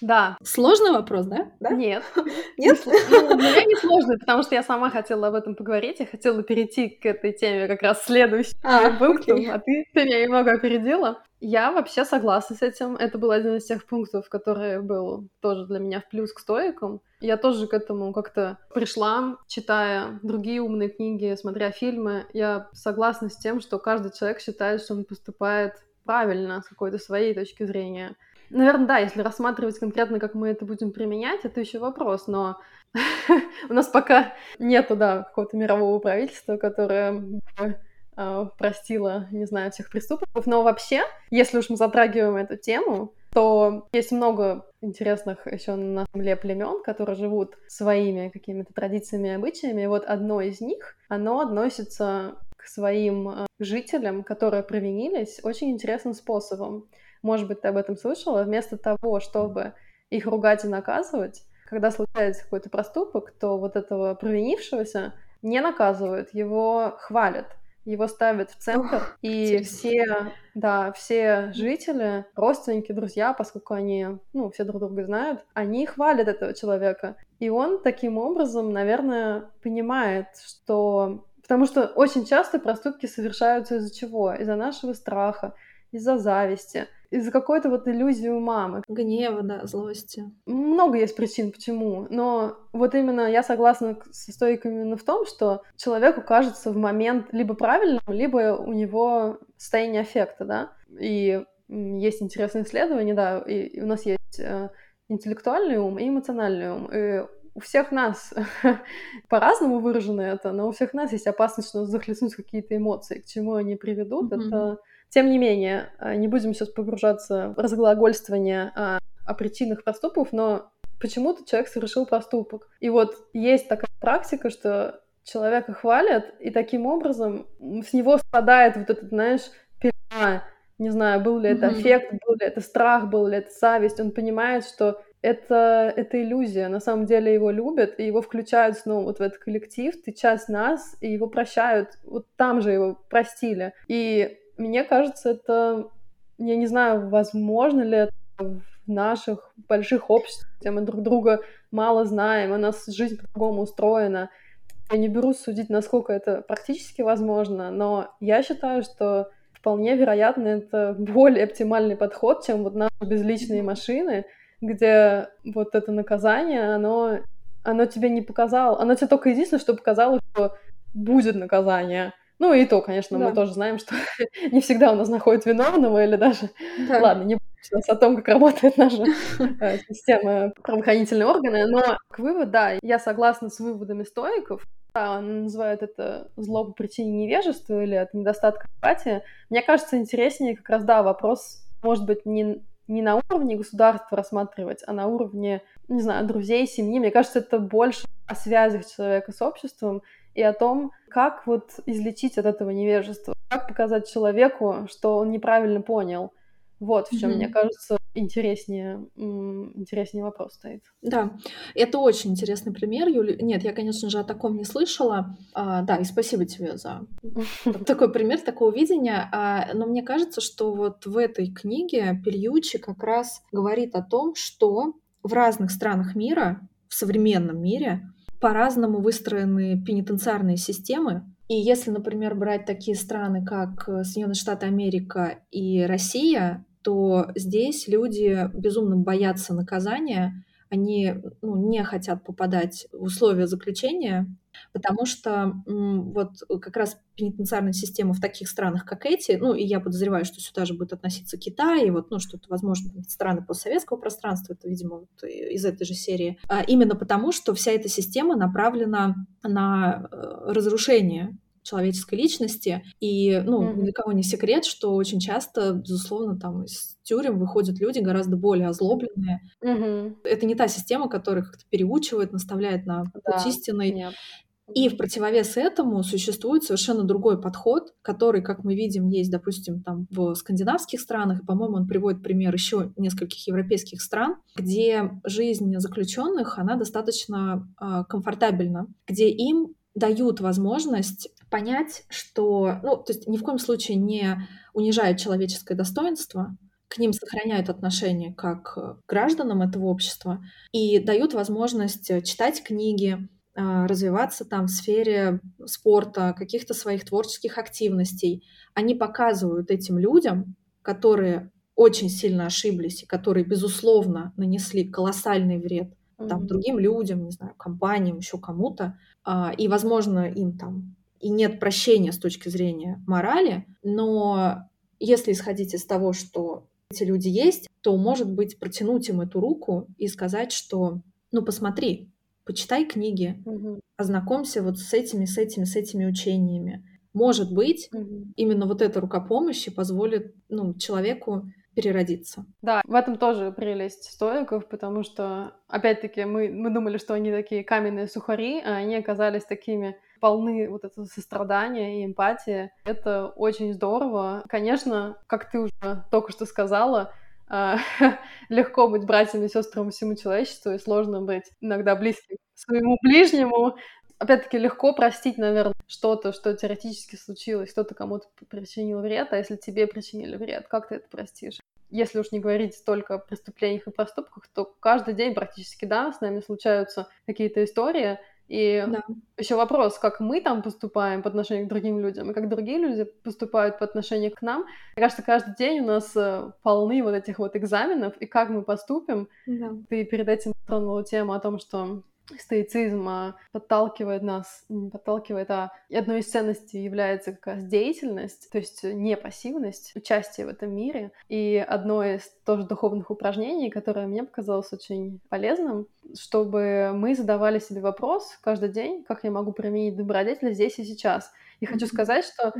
[0.00, 0.36] Да.
[0.42, 1.50] Сложный вопрос, да?
[1.60, 1.70] да?
[1.70, 2.02] Нет.
[2.56, 2.78] Нет?
[2.86, 6.00] Ну, для меня не сложный, потому что я сама хотела об этом поговорить.
[6.00, 10.22] Я хотела перейти к этой теме как раз следующим а, пунктом, а ты, ты меня
[10.22, 11.22] немного опередила.
[11.40, 12.96] Я вообще согласна с этим.
[12.96, 17.00] Это был один из тех пунктов, который был тоже для меня в плюс к стоикам.
[17.20, 22.26] Я тоже к этому как-то пришла, читая другие умные книги, смотря фильмы.
[22.34, 25.74] Я согласна с тем, что каждый человек считает, что он поступает
[26.04, 28.16] правильно с какой-то своей точки зрения.
[28.50, 32.58] Наверное, да, если рассматривать конкретно, как мы это будем применять, это еще вопрос, но
[33.68, 37.22] у нас пока нету, да, какого-то мирового правительства, которое
[38.16, 40.46] э, простило, не знаю, всех преступников.
[40.46, 46.34] Но вообще, если уж мы затрагиваем эту тему, то есть много интересных еще на земле
[46.34, 49.82] племен, которые живут своими какими-то традициями и обычаями.
[49.82, 56.14] И вот одно из них, оно относится к своим э, жителям, которые провинились, очень интересным
[56.14, 56.88] способом.
[57.22, 58.44] Может быть, ты об этом слышала.
[58.44, 59.74] Вместо того, чтобы
[60.10, 66.94] их ругать и наказывать, когда случается какой-то проступок, то вот этого провинившегося не наказывают, его
[66.98, 67.46] хвалят,
[67.84, 69.76] его ставят в центр, Ох, и интересно.
[69.76, 76.28] все, да, все жители, родственники, друзья, поскольку они, ну, все друг друга знают, они хвалят
[76.28, 77.16] этого человека.
[77.38, 81.24] И он таким образом, наверное, понимает, что...
[81.42, 84.32] Потому что очень часто проступки совершаются из-за чего?
[84.34, 85.54] Из-за нашего страха,
[85.90, 88.82] из-за зависти, из-за какой-то вот иллюзии у мамы.
[88.88, 90.24] Гнева, да, злости.
[90.46, 92.06] Много есть причин, почему.
[92.08, 97.26] Но вот именно я согласна со стойками именно в том, что человеку кажется в момент
[97.32, 100.72] либо правильным, либо у него состояние аффекта, да.
[100.98, 104.70] И есть интересные исследования, да, и у нас есть э,
[105.08, 106.90] интеллектуальный ум и эмоциональный ум.
[106.92, 108.32] И у всех нас
[109.28, 113.54] по-разному выражено это, но у всех нас есть опасность, что захлестнуть какие-то эмоции, к чему
[113.54, 114.32] они приведут.
[114.32, 114.46] Mm-hmm.
[114.46, 114.78] Это
[115.10, 120.72] тем не менее, э, не будем сейчас погружаться в разглагольствование о, о причинах проступков, но
[121.00, 122.68] почему-то человек совершил проступок.
[122.80, 128.88] И вот есть такая практика, что человека хвалят, и таким образом с него спадает вот
[128.88, 129.42] этот, знаешь,
[129.80, 130.44] пелена.
[130.78, 134.00] Не знаю, был ли это эффект, был ли это страх, был ли это зависть.
[134.00, 136.68] Он понимает, что это, это иллюзия.
[136.68, 139.94] На самом деле его любят, и его включают снова вот в этот коллектив.
[140.02, 141.98] Ты часть нас, и его прощают.
[142.04, 143.74] Вот там же его простили.
[143.88, 145.88] И мне кажется, это,
[146.38, 151.40] я не знаю, возможно ли это в наших больших обществах, где мы друг друга
[151.70, 154.30] мало знаем, у нас жизнь по-другому устроена.
[154.90, 160.94] Я не берусь судить, насколько это практически возможно, но я считаю, что вполне вероятно это
[160.98, 164.24] более оптимальный подход, чем вот наши безличные машины,
[164.60, 167.20] где вот это наказание, оно,
[167.62, 170.56] оно тебе не показало, оно тебе только единственное, что показало, что
[170.92, 173.28] будет наказание, ну и то, конечно, да.
[173.28, 173.94] мы тоже знаем, что
[174.50, 176.48] не всегда у нас находят виновного или даже...
[176.88, 177.00] Да.
[177.00, 179.04] Ладно, не сейчас о том, как работает наша
[179.60, 185.42] э, система правоохранительные органы, но к выводу, да, я согласна с выводами стоиков, да, он
[185.44, 189.22] называет это зло по причине невежества или от недостатка эмпатии.
[189.50, 194.82] Мне кажется, интереснее как раз, да, вопрос, может быть, не, не на уровне государства рассматривать,
[194.86, 196.98] а на уровне не знаю, друзей, семьи.
[196.98, 200.02] Мне кажется, это больше о связях человека с обществом
[200.40, 205.82] и о том, как вот излечить от этого невежества, как показать человеку, что он неправильно
[205.82, 206.32] понял.
[206.78, 207.36] Вот в чем, mm-hmm.
[207.36, 210.82] мне кажется, интереснее, интереснее вопрос стоит.
[211.02, 211.36] Да,
[211.74, 213.36] это очень интересный пример, Юля.
[213.36, 215.36] Нет, я, конечно же, о таком не слышала.
[215.52, 217.06] А, да, и спасибо тебе за
[217.86, 219.28] такой пример, такого видения.
[219.30, 224.34] А, но мне кажется, что вот в этой книге Пельючи как раз говорит о том,
[224.34, 228.10] что в разных странах мира, в современном мире,
[228.40, 231.24] по-разному выстроены пенитенциарные системы.
[231.48, 238.48] И если, например, брать такие страны, как Соединенные Штаты Америка и Россия, то здесь люди
[238.54, 244.26] безумно боятся наказания, они ну, не хотят попадать в условия заключения,
[244.72, 246.30] потому что вот
[246.60, 250.64] как раз пенитенциарная система в таких странах, как эти, ну и я подозреваю, что сюда
[250.64, 255.22] же будет относиться Китай, и вот, ну, что-то, возможно, страны постсоветского пространства, это, видимо, вот
[255.22, 261.36] из этой же серии, а именно потому, что вся эта система направлена на э, разрушение
[261.62, 262.82] человеческой личности.
[263.00, 263.82] И, ну, mm-hmm.
[263.82, 268.68] для кого не секрет, что очень часто, безусловно, там из тюрем выходят люди гораздо более
[268.68, 269.40] озлобленные.
[269.62, 270.16] Mm-hmm.
[270.24, 273.92] Это не та система, которая как-то переучивает, наставляет на путь да, истинный.
[273.92, 274.14] Нет.
[274.74, 280.06] И в противовес этому существует совершенно другой подход, который, как мы видим, есть, допустим, там
[280.10, 286.58] в скандинавских странах, и, по-моему, он приводит пример еще нескольких европейских стран, где жизнь заключенных,
[286.58, 293.42] она достаточно э, комфортабельна, где им дают возможность понять, что, ну, то есть ни в
[293.42, 296.56] коем случае не унижает человеческое достоинство,
[296.88, 303.28] к ним сохраняют отношение как к гражданам этого общества и дают возможность читать книги,
[303.86, 308.44] развиваться там в сфере спорта, каких-то своих творческих активностей.
[308.74, 315.94] Они показывают этим людям, которые очень сильно ошиблись и которые, безусловно, нанесли колоссальный вред
[316.28, 321.60] там, другим людям, не знаю, компаниям, еще кому-то, а, и, возможно, им там и нет
[321.60, 327.96] прощения с точки зрения морали, но если исходить из того, что эти люди есть, то,
[327.96, 331.00] может быть, протянуть им эту руку и сказать, что,
[331.30, 332.10] ну, посмотри,
[332.50, 333.78] почитай книги, угу.
[333.96, 336.84] ознакомься вот с этими, с этими, с этими учениями.
[337.12, 338.26] Может быть, угу.
[338.34, 341.44] именно вот эта рука помощи позволит, ну, человеку
[341.76, 342.44] переродиться.
[342.60, 347.62] Да, в этом тоже прелесть стоиков, потому что, опять-таки, мы, мы думали, что они такие
[347.62, 352.72] каменные сухари, а они оказались такими полны вот этого сострадания и эмпатии.
[352.84, 354.42] Это очень здорово.
[354.48, 357.12] Конечно, как ты уже только что сказала,
[358.48, 363.76] легко быть братьями и сестрами всему человечеству, и сложно быть иногда близким своему ближнему.
[364.18, 369.86] Опять-таки, легко простить, наверное, что-то, что теоретически случилось, кто-то кому-то причинил вред, а если тебе
[369.86, 371.58] причинили вред, как ты это простишь?
[371.90, 376.20] Если уж не говорить только о преступлениях и проступках, то каждый день практически, да, с
[376.20, 378.18] нами случаются какие-то истории,
[378.50, 379.04] и да.
[379.38, 383.04] еще вопрос, как мы там поступаем по отношению к другим людям, и как другие люди
[383.04, 384.62] поступают по отношению к нам.
[384.96, 388.62] Мне кажется, каждый день у нас э, полны вот этих вот экзаменов, и как мы
[388.62, 389.28] поступим.
[389.46, 389.70] Да.
[389.88, 392.02] Ты перед этим тронула тему о том, что
[392.38, 398.82] стоицизм а, подталкивает нас, подталкивает, а одной из ценностей является как раз деятельность, то есть
[398.84, 401.12] не пассивность, участие в этом мире.
[401.28, 405.86] И одно из тоже духовных упражнений, которое мне показалось очень полезным,
[406.18, 411.32] чтобы мы задавали себе вопрос каждый день, как я могу применить добродетель здесь и сейчас.
[411.60, 412.52] И хочу сказать, что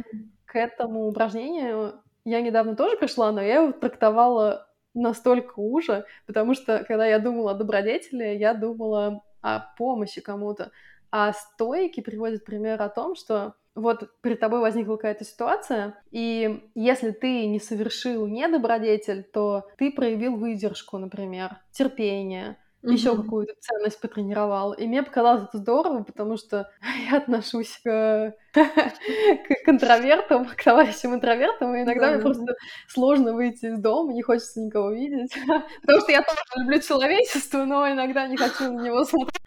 [0.44, 1.94] к этому упражнению
[2.24, 7.52] я недавно тоже пришла, но я его трактовала настолько уже, потому что когда я думала
[7.52, 10.70] о добродетели, я думала о помощи кому-то.
[11.10, 17.12] А стойки приводят пример о том, что вот перед тобой возникла какая-то ситуация, и если
[17.12, 22.92] ты не совершил недобродетель, то ты проявил выдержку, например, терпение, mm-hmm.
[22.92, 24.72] еще какую-то ценность потренировал.
[24.72, 26.70] И мне показалось это здорово, потому что
[27.10, 32.54] я отношусь к, к интровертам, к товарищам интровертам, и иногда мне просто
[32.88, 35.32] сложно выйти из дома, не хочется никого видеть.
[35.82, 39.40] Потому что я тоже люблю человечество, но иногда не хочу на него смотреть.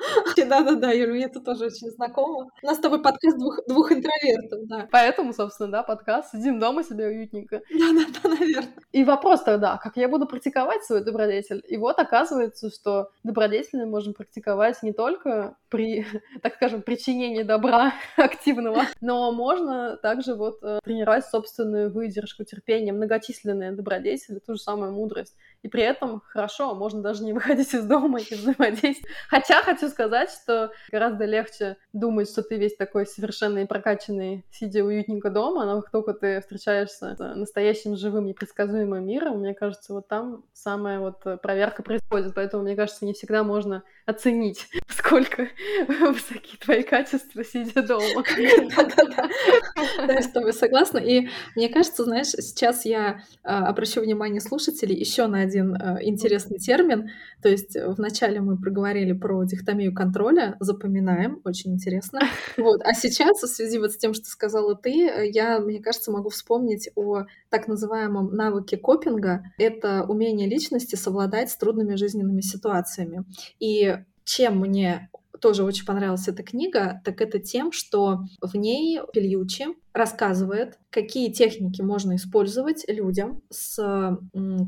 [0.50, 2.50] Да-да-да, Юля, мне это тоже очень знакомо.
[2.62, 4.88] У нас с тобой подкаст двух, двух интровертов, да.
[4.92, 6.32] Поэтому, собственно, да, подкаст.
[6.32, 7.62] Сидим дома себе уютненько.
[7.72, 8.74] Да-да-да, наверное.
[8.92, 11.64] И вопрос тогда, как я буду практиковать свой добродетель?
[11.68, 16.06] И вот оказывается, что добродетели можем практиковать не только при,
[16.44, 18.84] так скажем, причинении добра активного.
[19.02, 25.36] Но можно также вот э, тренировать собственную выдержку, терпение, многочисленные добродетели, ту же самую мудрость.
[25.64, 29.16] И при этом хорошо, можно даже не выходить из дома и взаимодействовать.
[29.28, 34.84] Хотя хочу сказать, что гораздо легче думать, что ты весь такой совершенно и прокачанный, сидя
[34.84, 40.08] уютненько дома, но как только ты встречаешься с настоящим живым непредсказуемым миром, мне кажется, вот
[40.08, 42.36] там самая вот проверка происходит.
[42.36, 45.48] Поэтому, мне кажется, не всегда можно оценить, сколько
[45.88, 48.24] высокие твои качества, сидя дома.
[48.76, 49.30] Да-да-да.
[49.98, 50.98] Да, я с тобой согласна.
[50.98, 56.58] И мне кажется, знаешь, сейчас я а, обращу внимание слушателей еще на один а, интересный
[56.58, 57.10] термин.
[57.42, 62.22] То есть вначале мы проговорили про дихотомию контроля, запоминаем, очень интересно.
[62.58, 62.82] Вот.
[62.84, 66.90] А сейчас, в связи вот с тем, что сказала ты, я, мне кажется, могу вспомнить
[66.96, 69.44] о так называемом навыке копинга.
[69.58, 73.26] Это умение личности совладать с трудными жизненными ситуациями.
[73.60, 75.10] И чем мне
[75.44, 81.82] тоже очень понравилась эта книга, так это тем, что в ней Пельючи рассказывает, какие техники
[81.82, 84.18] можно использовать людям с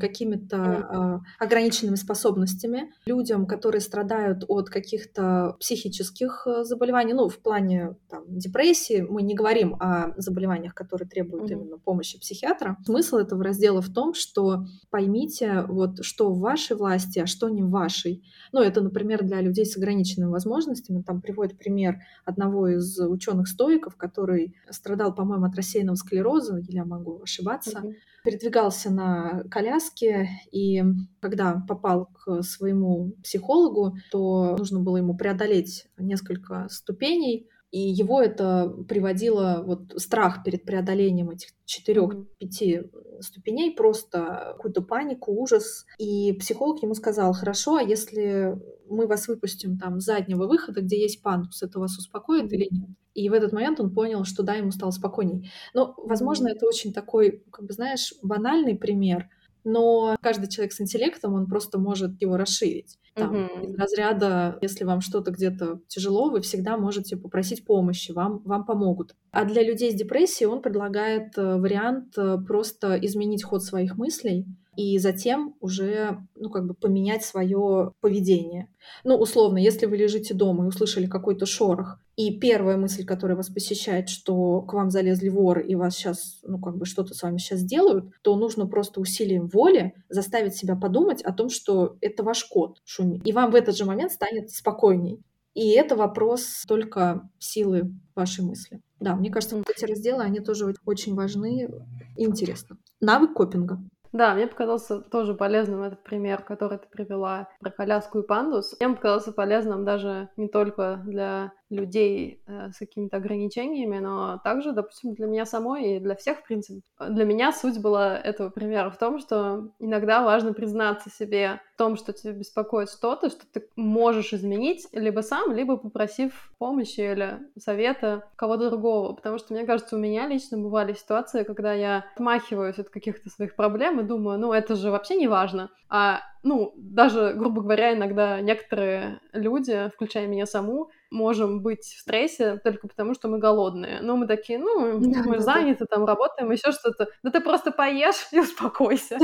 [0.00, 7.96] какими-то э, ограниченными способностями, людям, которые страдают от каких-то психических э, заболеваний, ну, в плане
[8.08, 11.52] там, депрессии, мы не говорим о заболеваниях, которые требуют mm-hmm.
[11.52, 12.76] именно помощи психиатра.
[12.84, 17.62] Смысл этого раздела в том, что поймите, вот, что в вашей власти, а что не
[17.62, 18.22] в вашей.
[18.52, 21.02] Ну, это, например, для людей с ограниченными возможностями.
[21.02, 27.22] Там приводит пример одного из ученых-стоиков, который страдал по-моему, от рассеянного склероза, или я могу
[27.22, 27.94] ошибаться, mm-hmm.
[28.24, 30.84] передвигался на коляске, и
[31.20, 38.74] когда попал к своему психологу, то нужно было ему преодолеть несколько ступеней, и его это
[38.88, 42.84] приводило, вот страх перед преодолением этих четырех-пяти
[43.20, 45.84] ступеней, просто какую-то панику, ужас.
[45.98, 48.58] И психолог ему сказал, хорошо, а если
[48.88, 52.88] мы вас выпустим там с заднего выхода, где есть пандус, это вас успокоит или нет?
[53.12, 55.50] И в этот момент он понял, что да, ему стало спокойней.
[55.74, 59.28] Но, возможно, это очень такой, как бы, знаешь, банальный пример,
[59.66, 62.98] но каждый человек с интеллектом, он просто может его расширить.
[63.14, 63.66] Там, mm-hmm.
[63.66, 69.16] Из разряда, если вам что-то где-то тяжело, вы всегда можете попросить помощи, вам, вам помогут.
[69.32, 74.46] А для людей с депрессией он предлагает э, вариант э, просто изменить ход своих мыслей,
[74.76, 78.68] и затем уже, ну, как бы поменять свое поведение.
[79.04, 83.48] Ну, условно, если вы лежите дома и услышали какой-то шорох, и первая мысль, которая вас
[83.48, 87.38] посещает, что к вам залезли воры и вас сейчас, ну, как бы что-то с вами
[87.38, 92.44] сейчас делают, то нужно просто усилием воли заставить себя подумать о том, что это ваш
[92.44, 93.26] кот шумит.
[93.26, 95.20] И вам в этот же момент станет спокойней.
[95.54, 98.82] И это вопрос только силы вашей мысли.
[99.00, 101.68] Да, мне кажется, вот эти разделы, они тоже очень важны
[102.16, 102.76] и интересны.
[103.00, 103.78] Навык копинга.
[104.16, 108.74] Да, мне показался тоже полезным этот пример, который ты привела про коляску и пандус.
[108.80, 115.14] Мне показался полезным даже не только для людей э, с какими-то ограничениями, но также, допустим,
[115.14, 116.82] для меня самой и для всех, в принципе.
[117.08, 121.96] Для меня суть была этого примера в том, что иногда важно признаться себе в том,
[121.96, 128.30] что тебя беспокоит что-то, что ты можешь изменить либо сам, либо попросив помощи или совета
[128.36, 129.12] кого-то другого.
[129.12, 133.56] Потому что, мне кажется, у меня лично бывали ситуации, когда я отмахиваюсь от каких-то своих
[133.56, 135.70] проблем и думаю, ну, это же вообще не важно.
[135.88, 142.58] А ну, даже, грубо говоря, иногда некоторые люди, включая меня саму, можем быть в стрессе
[142.62, 144.00] только потому, что мы голодные.
[144.00, 145.96] Но мы такие, ну, да, мы да, заняты, да.
[145.96, 147.08] там работаем, еще что-то.
[147.24, 149.18] Да ты просто поешь и успокойся.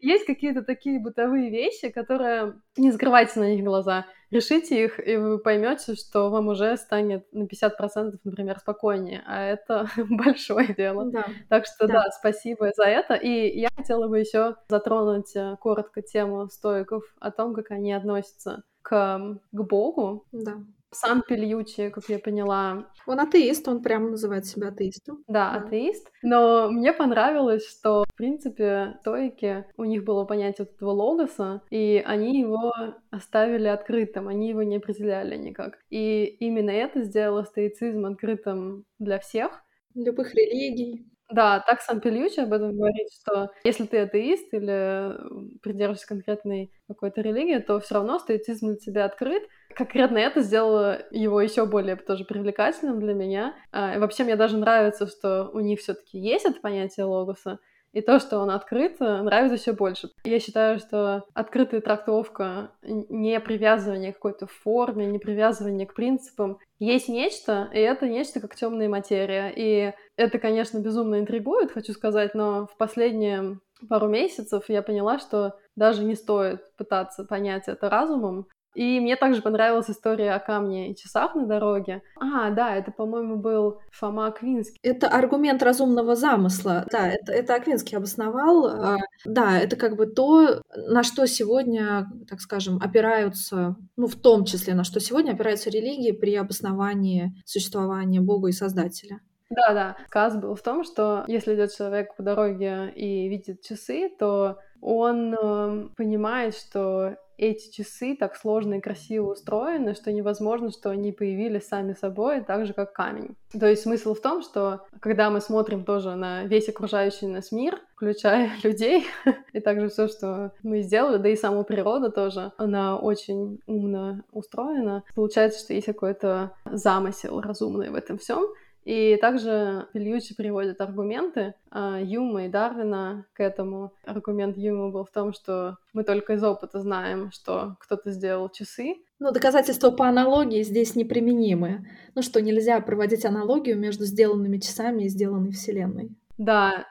[0.00, 4.06] Есть какие-то такие бытовые вещи, которые не закрывайте на них глаза.
[4.30, 9.22] Решите их, и вы поймете, что вам уже станет на 50%, например, спокойнее.
[9.26, 11.10] А это большое дело.
[11.10, 11.26] Да.
[11.48, 12.04] Так что да.
[12.04, 13.14] да, спасибо за это.
[13.14, 18.64] И я хотела бы еще затронуть э, коротко тему стоиков о том, как они относятся
[18.82, 20.26] к, к Богу.
[20.32, 20.56] Да.
[20.90, 22.86] Сам Пельючи, как я поняла...
[23.06, 25.22] Он атеист, он прямо называет себя атеистом.
[25.26, 26.10] Да, да, атеист.
[26.22, 32.02] Но мне понравилось, что, в принципе, стойки, у них было понятие вот этого логоса, и
[32.04, 32.72] они его
[33.10, 35.78] оставили открытым, они его не определяли никак.
[35.90, 39.62] И именно это сделало стоицизм открытым для всех.
[39.94, 41.06] Любых религий.
[41.30, 45.14] Да, так сам Пельючи об этом говорит, что если ты атеист или
[45.60, 49.42] придерживаешься конкретной какой-то религии, то все равно стоицизм для тебя открыт.
[49.78, 53.54] Конкретно это сделало его еще более тоже привлекательным для меня.
[53.70, 57.60] А, и вообще мне даже нравится, что у них все-таки есть это понятие логоса,
[57.92, 60.10] и то, что он открыт, нравится еще больше.
[60.24, 67.08] Я считаю, что открытая трактовка, не привязывание к какой-то форме, не привязывание к принципам, есть
[67.08, 69.52] нечто, и это нечто как темная материя.
[69.54, 75.56] И это, конечно, безумно интригует, хочу сказать, но в последние пару месяцев я поняла, что
[75.76, 80.96] даже не стоит пытаться понять это разумом, И мне также понравилась история о камне и
[80.96, 82.02] часах на дороге.
[82.20, 84.78] А, да, это, по-моему, был Фома Аквинский.
[84.82, 86.86] Это аргумент разумного замысла.
[86.90, 88.66] Да, это, это Аквинский обосновал.
[88.66, 94.44] А, да, это как бы то, на что сегодня, так скажем, опираются, ну, в том
[94.44, 99.20] числе, на что сегодня опираются религии при обосновании существования Бога и Создателя.
[99.50, 99.96] Да, да.
[100.08, 105.34] Сказ был в том, что если идет человек по дороге и видит часы, то он
[105.34, 111.68] э, понимает, что эти часы так сложно и красиво устроены, что невозможно, что они появились
[111.68, 113.36] сами собой, так же, как камень.
[113.58, 117.80] То есть смысл в том, что когда мы смотрим тоже на весь окружающий нас мир,
[117.94, 119.06] включая людей,
[119.52, 125.04] и также все, что мы сделали, да и сама природа тоже, она очень умно устроена.
[125.14, 128.46] Получается, что есть какой-то замысел разумный в этом всем,
[128.84, 133.92] и также Пельючи приводит аргументы а, Юма и Дарвина к этому.
[134.04, 138.96] Аргумент Юма был в том, что мы только из опыта знаем, что кто-то сделал часы.
[139.18, 141.86] Ну, доказательства по аналогии здесь неприменимы.
[142.14, 146.10] Ну что, нельзя проводить аналогию между сделанными часами и сделанной Вселенной.
[146.38, 146.86] Да,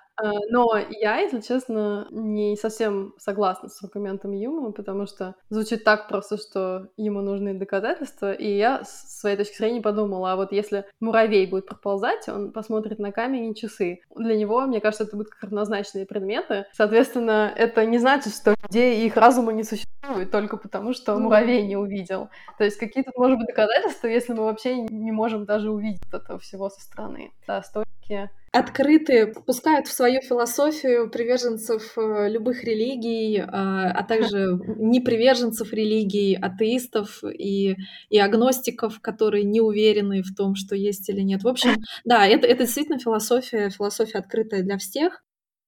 [0.50, 6.38] но я, если честно, не совсем согласна с аргументом Юма, потому что звучит так просто,
[6.38, 11.46] что ему нужны доказательства, и я с своей точки зрения подумала, а вот если муравей
[11.48, 14.02] будет проползать, он посмотрит на камень и часы.
[14.16, 16.66] Для него, мне кажется, это будут как равнозначные предметы.
[16.74, 21.26] Соответственно, это не значит, что людей и их разума не существует только потому, что ну
[21.26, 22.30] муравей не увидел.
[22.58, 26.70] То есть какие-то, может быть, доказательства, если мы вообще не можем даже увидеть этого всего
[26.70, 27.32] со стороны.
[27.46, 35.74] Да, стойки открыты, пускают в свою философию приверженцев э, любых религий, а, а также неприверженцев
[35.74, 37.76] религий, атеистов и,
[38.10, 41.44] и агностиков, которые не уверены в том, что есть или нет.
[41.44, 41.76] В общем,
[42.06, 45.24] да, это, это действительно философия, философия открытая для всех.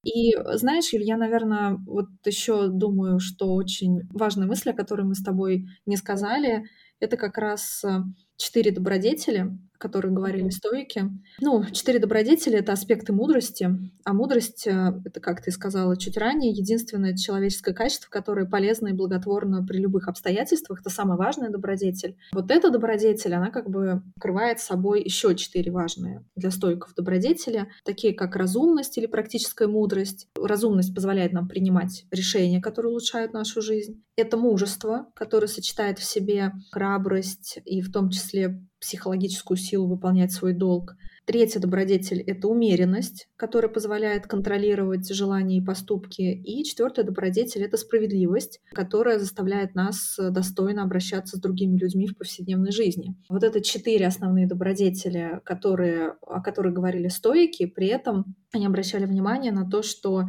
[0.05, 5.13] И знаешь, Юль, я, наверное, вот еще думаю, что очень важная мысль, о которой мы
[5.13, 6.63] с тобой не сказали,
[7.01, 7.99] это как раз э,
[8.37, 11.09] четыре добродетели, которых говорили стойки.
[11.41, 13.69] Ну, четыре добродетели— это аспекты мудрости,
[14.03, 18.93] а мудрость э,— это, как ты сказала чуть ранее, единственное человеческое качество, которое полезно и
[18.93, 20.81] благотворно при любых обстоятельствах.
[20.81, 22.17] Это самая важная добродетель.
[22.33, 28.13] Вот эта добродетель, она как бы покрывает собой еще четыре важные для стойков добродетели, такие
[28.13, 30.27] как разумность или практическая мудрость.
[30.35, 34.03] Разумность позволяет нам принимать решения, которые улучшают нашу жизнь.
[34.17, 40.53] Это мужество, которое сочетает в себе храбрость и в том числе психологическую силу выполнять свой
[40.53, 40.95] долг.
[41.25, 46.21] Третья добродетель— это умеренность, которая позволяет контролировать желания и поступки.
[46.21, 52.71] И четвертая добродетель— это справедливость, которая заставляет нас достойно обращаться с другими людьми в повседневной
[52.71, 53.15] жизни.
[53.29, 59.51] Вот это четыре основные добродетели, которые, о которых говорили стоики, при этом они обращали внимание
[59.51, 60.23] на то, что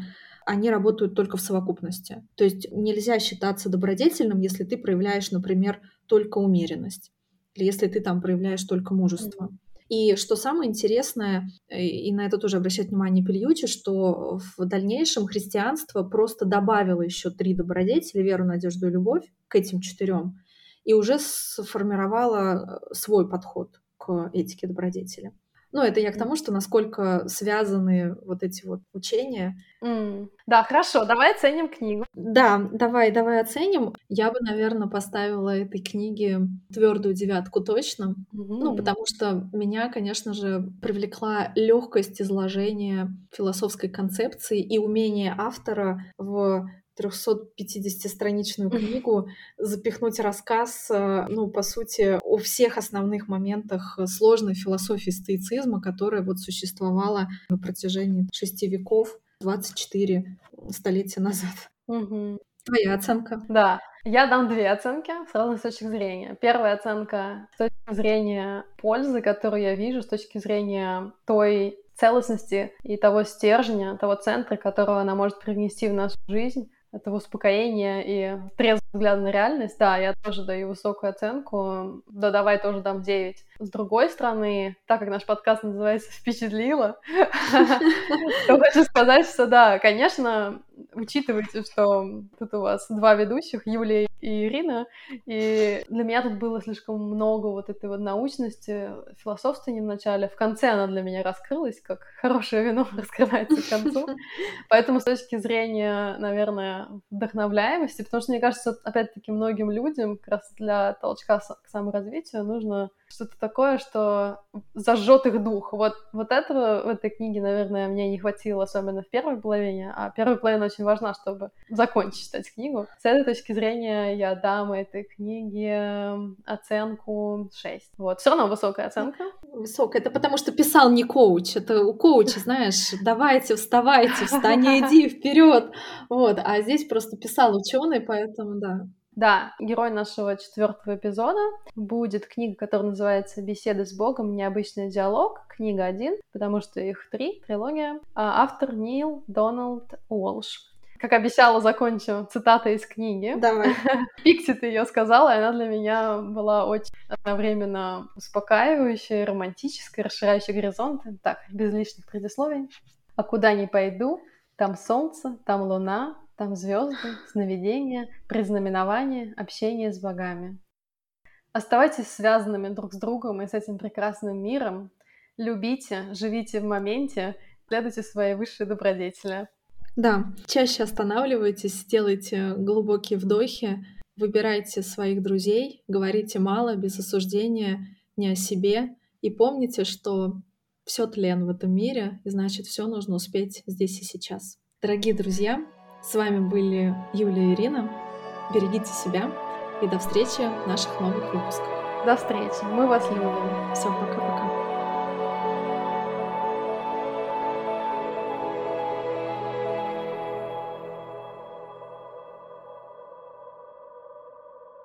[0.44, 2.26] они работают только в совокупности.
[2.34, 7.10] То есть нельзя считаться добродетельным, если ты проявляешь, например, только умеренность
[7.54, 9.46] или если ты там проявляешь только мужество.
[9.46, 9.70] Mm-hmm.
[9.90, 15.26] И что самое интересное, э, и на это тоже обращает внимание Пельючи, что в дальнейшем
[15.26, 20.36] христианство просто добавило еще три добродетели, веру, надежду и любовь к этим четырем,
[20.84, 25.32] и уже сформировало э, свой подход к этике добродетели.
[25.72, 29.56] Ну, это я к тому, что насколько связаны вот эти вот учения.
[29.82, 30.28] Mm.
[30.46, 32.04] Да, хорошо, давай оценим книгу.
[32.12, 33.94] Да, давай, давай оценим.
[34.08, 38.16] Я бы, наверное, поставила этой книге твердую девятку точно.
[38.34, 38.46] Mm-hmm.
[38.48, 46.68] Ну, потому что меня, конечно же, привлекла легкость изложения философской концепции и умение автора в
[47.00, 49.28] 350-страничную книгу
[49.58, 56.38] запихнуть рассказ, э, ну, по сути, о всех основных моментах сложной философии стоицизма, которая вот
[56.38, 60.38] существовала на протяжении шести веков, 24
[60.70, 61.70] столетия назад.
[61.86, 62.38] Угу.
[62.64, 63.42] Твоя оценка?
[63.48, 66.36] Да, я дам две оценки с разных точек зрения.
[66.40, 72.96] Первая оценка с точки зрения пользы, которую я вижу, с точки зрения той целостности и
[72.96, 78.80] того стержня, того центра, которого она может привнести в нашу жизнь этого успокоения и трезвого
[78.92, 82.02] взгляда на реальность, да, я тоже даю высокую оценку.
[82.08, 83.44] Да, давай тоже дам 9.
[83.60, 86.98] С другой стороны, так как наш подкаст называется «Впечатлило»,
[88.46, 90.62] то хочу сказать, что да, конечно,
[90.94, 94.86] учитывайте, что тут у вас два ведущих, Юлия и Ирина,
[95.26, 100.28] и для меня тут было слишком много вот этой вот научности, философствования в начале.
[100.28, 104.06] В конце она для меня раскрылась, как хорошее вино раскрывается к концу.
[104.68, 110.52] Поэтому с точки зрения, наверное, вдохновляемости, потому что, мне кажется, опять-таки, многим людям как раз
[110.58, 114.40] для толчка к саморазвитию нужно что-то такое, что
[114.74, 115.72] зажжет их дух.
[115.72, 120.10] Вот, вот этого в этой книге, наверное, мне не хватило, особенно в первой половине, а
[120.10, 122.86] первая половина очень важна, чтобы закончить читать книгу.
[122.98, 126.14] С этой точки зрения я дам этой книге
[126.46, 127.92] оценку 6.
[127.98, 129.24] Вот, все равно высокая оценка.
[129.42, 130.00] Высокая.
[130.00, 131.56] Это потому что писал не коуч.
[131.56, 135.72] Это у коуча, знаешь, давайте, вставайте, встань, иди вперед.
[136.08, 138.86] Вот, а здесь просто писал ученый, поэтому да.
[139.20, 141.42] Да, герой нашего четвертого эпизода
[141.76, 144.34] будет книга, которая называется «Беседы с Богом.
[144.34, 145.42] Необычный диалог».
[145.46, 148.00] Книга один, потому что их три, трилогия.
[148.14, 150.72] А автор Нил Дональд Уолш.
[150.98, 153.34] Как обещала, закончу цитата из книги.
[153.36, 153.74] Давай.
[154.24, 161.18] Пиксит ее сказала, и она для меня была очень одновременно успокаивающая, романтическая, расширяющая горизонты.
[161.22, 162.70] Так, без лишних предисловий.
[163.16, 164.22] «А куда ни пойду,
[164.56, 166.96] там солнце, там луна, там звезды,
[167.32, 170.58] сновидения, признаменования, общение с богами.
[171.52, 174.90] Оставайтесь связанными друг с другом и с этим прекрасным миром.
[175.36, 177.36] Любите, живите в моменте,
[177.68, 179.48] следуйте своей высшей добродетели.
[179.96, 183.84] Да, чаще останавливайтесь, делайте глубокие вдохи,
[184.16, 187.86] выбирайте своих друзей, говорите мало, без осуждения,
[188.16, 188.96] не о себе.
[189.20, 190.40] И помните, что
[190.86, 194.56] все тлен в этом мире, и значит, все нужно успеть здесь и сейчас.
[194.80, 195.62] Дорогие друзья,
[196.02, 197.88] с вами были Юлия и Ирина.
[198.54, 199.30] Берегите себя
[199.82, 201.68] и до встречи в наших новых выпусках.
[202.06, 202.64] До встречи.
[202.64, 203.74] Мы вас любим.
[203.74, 204.69] Все, пока-пока.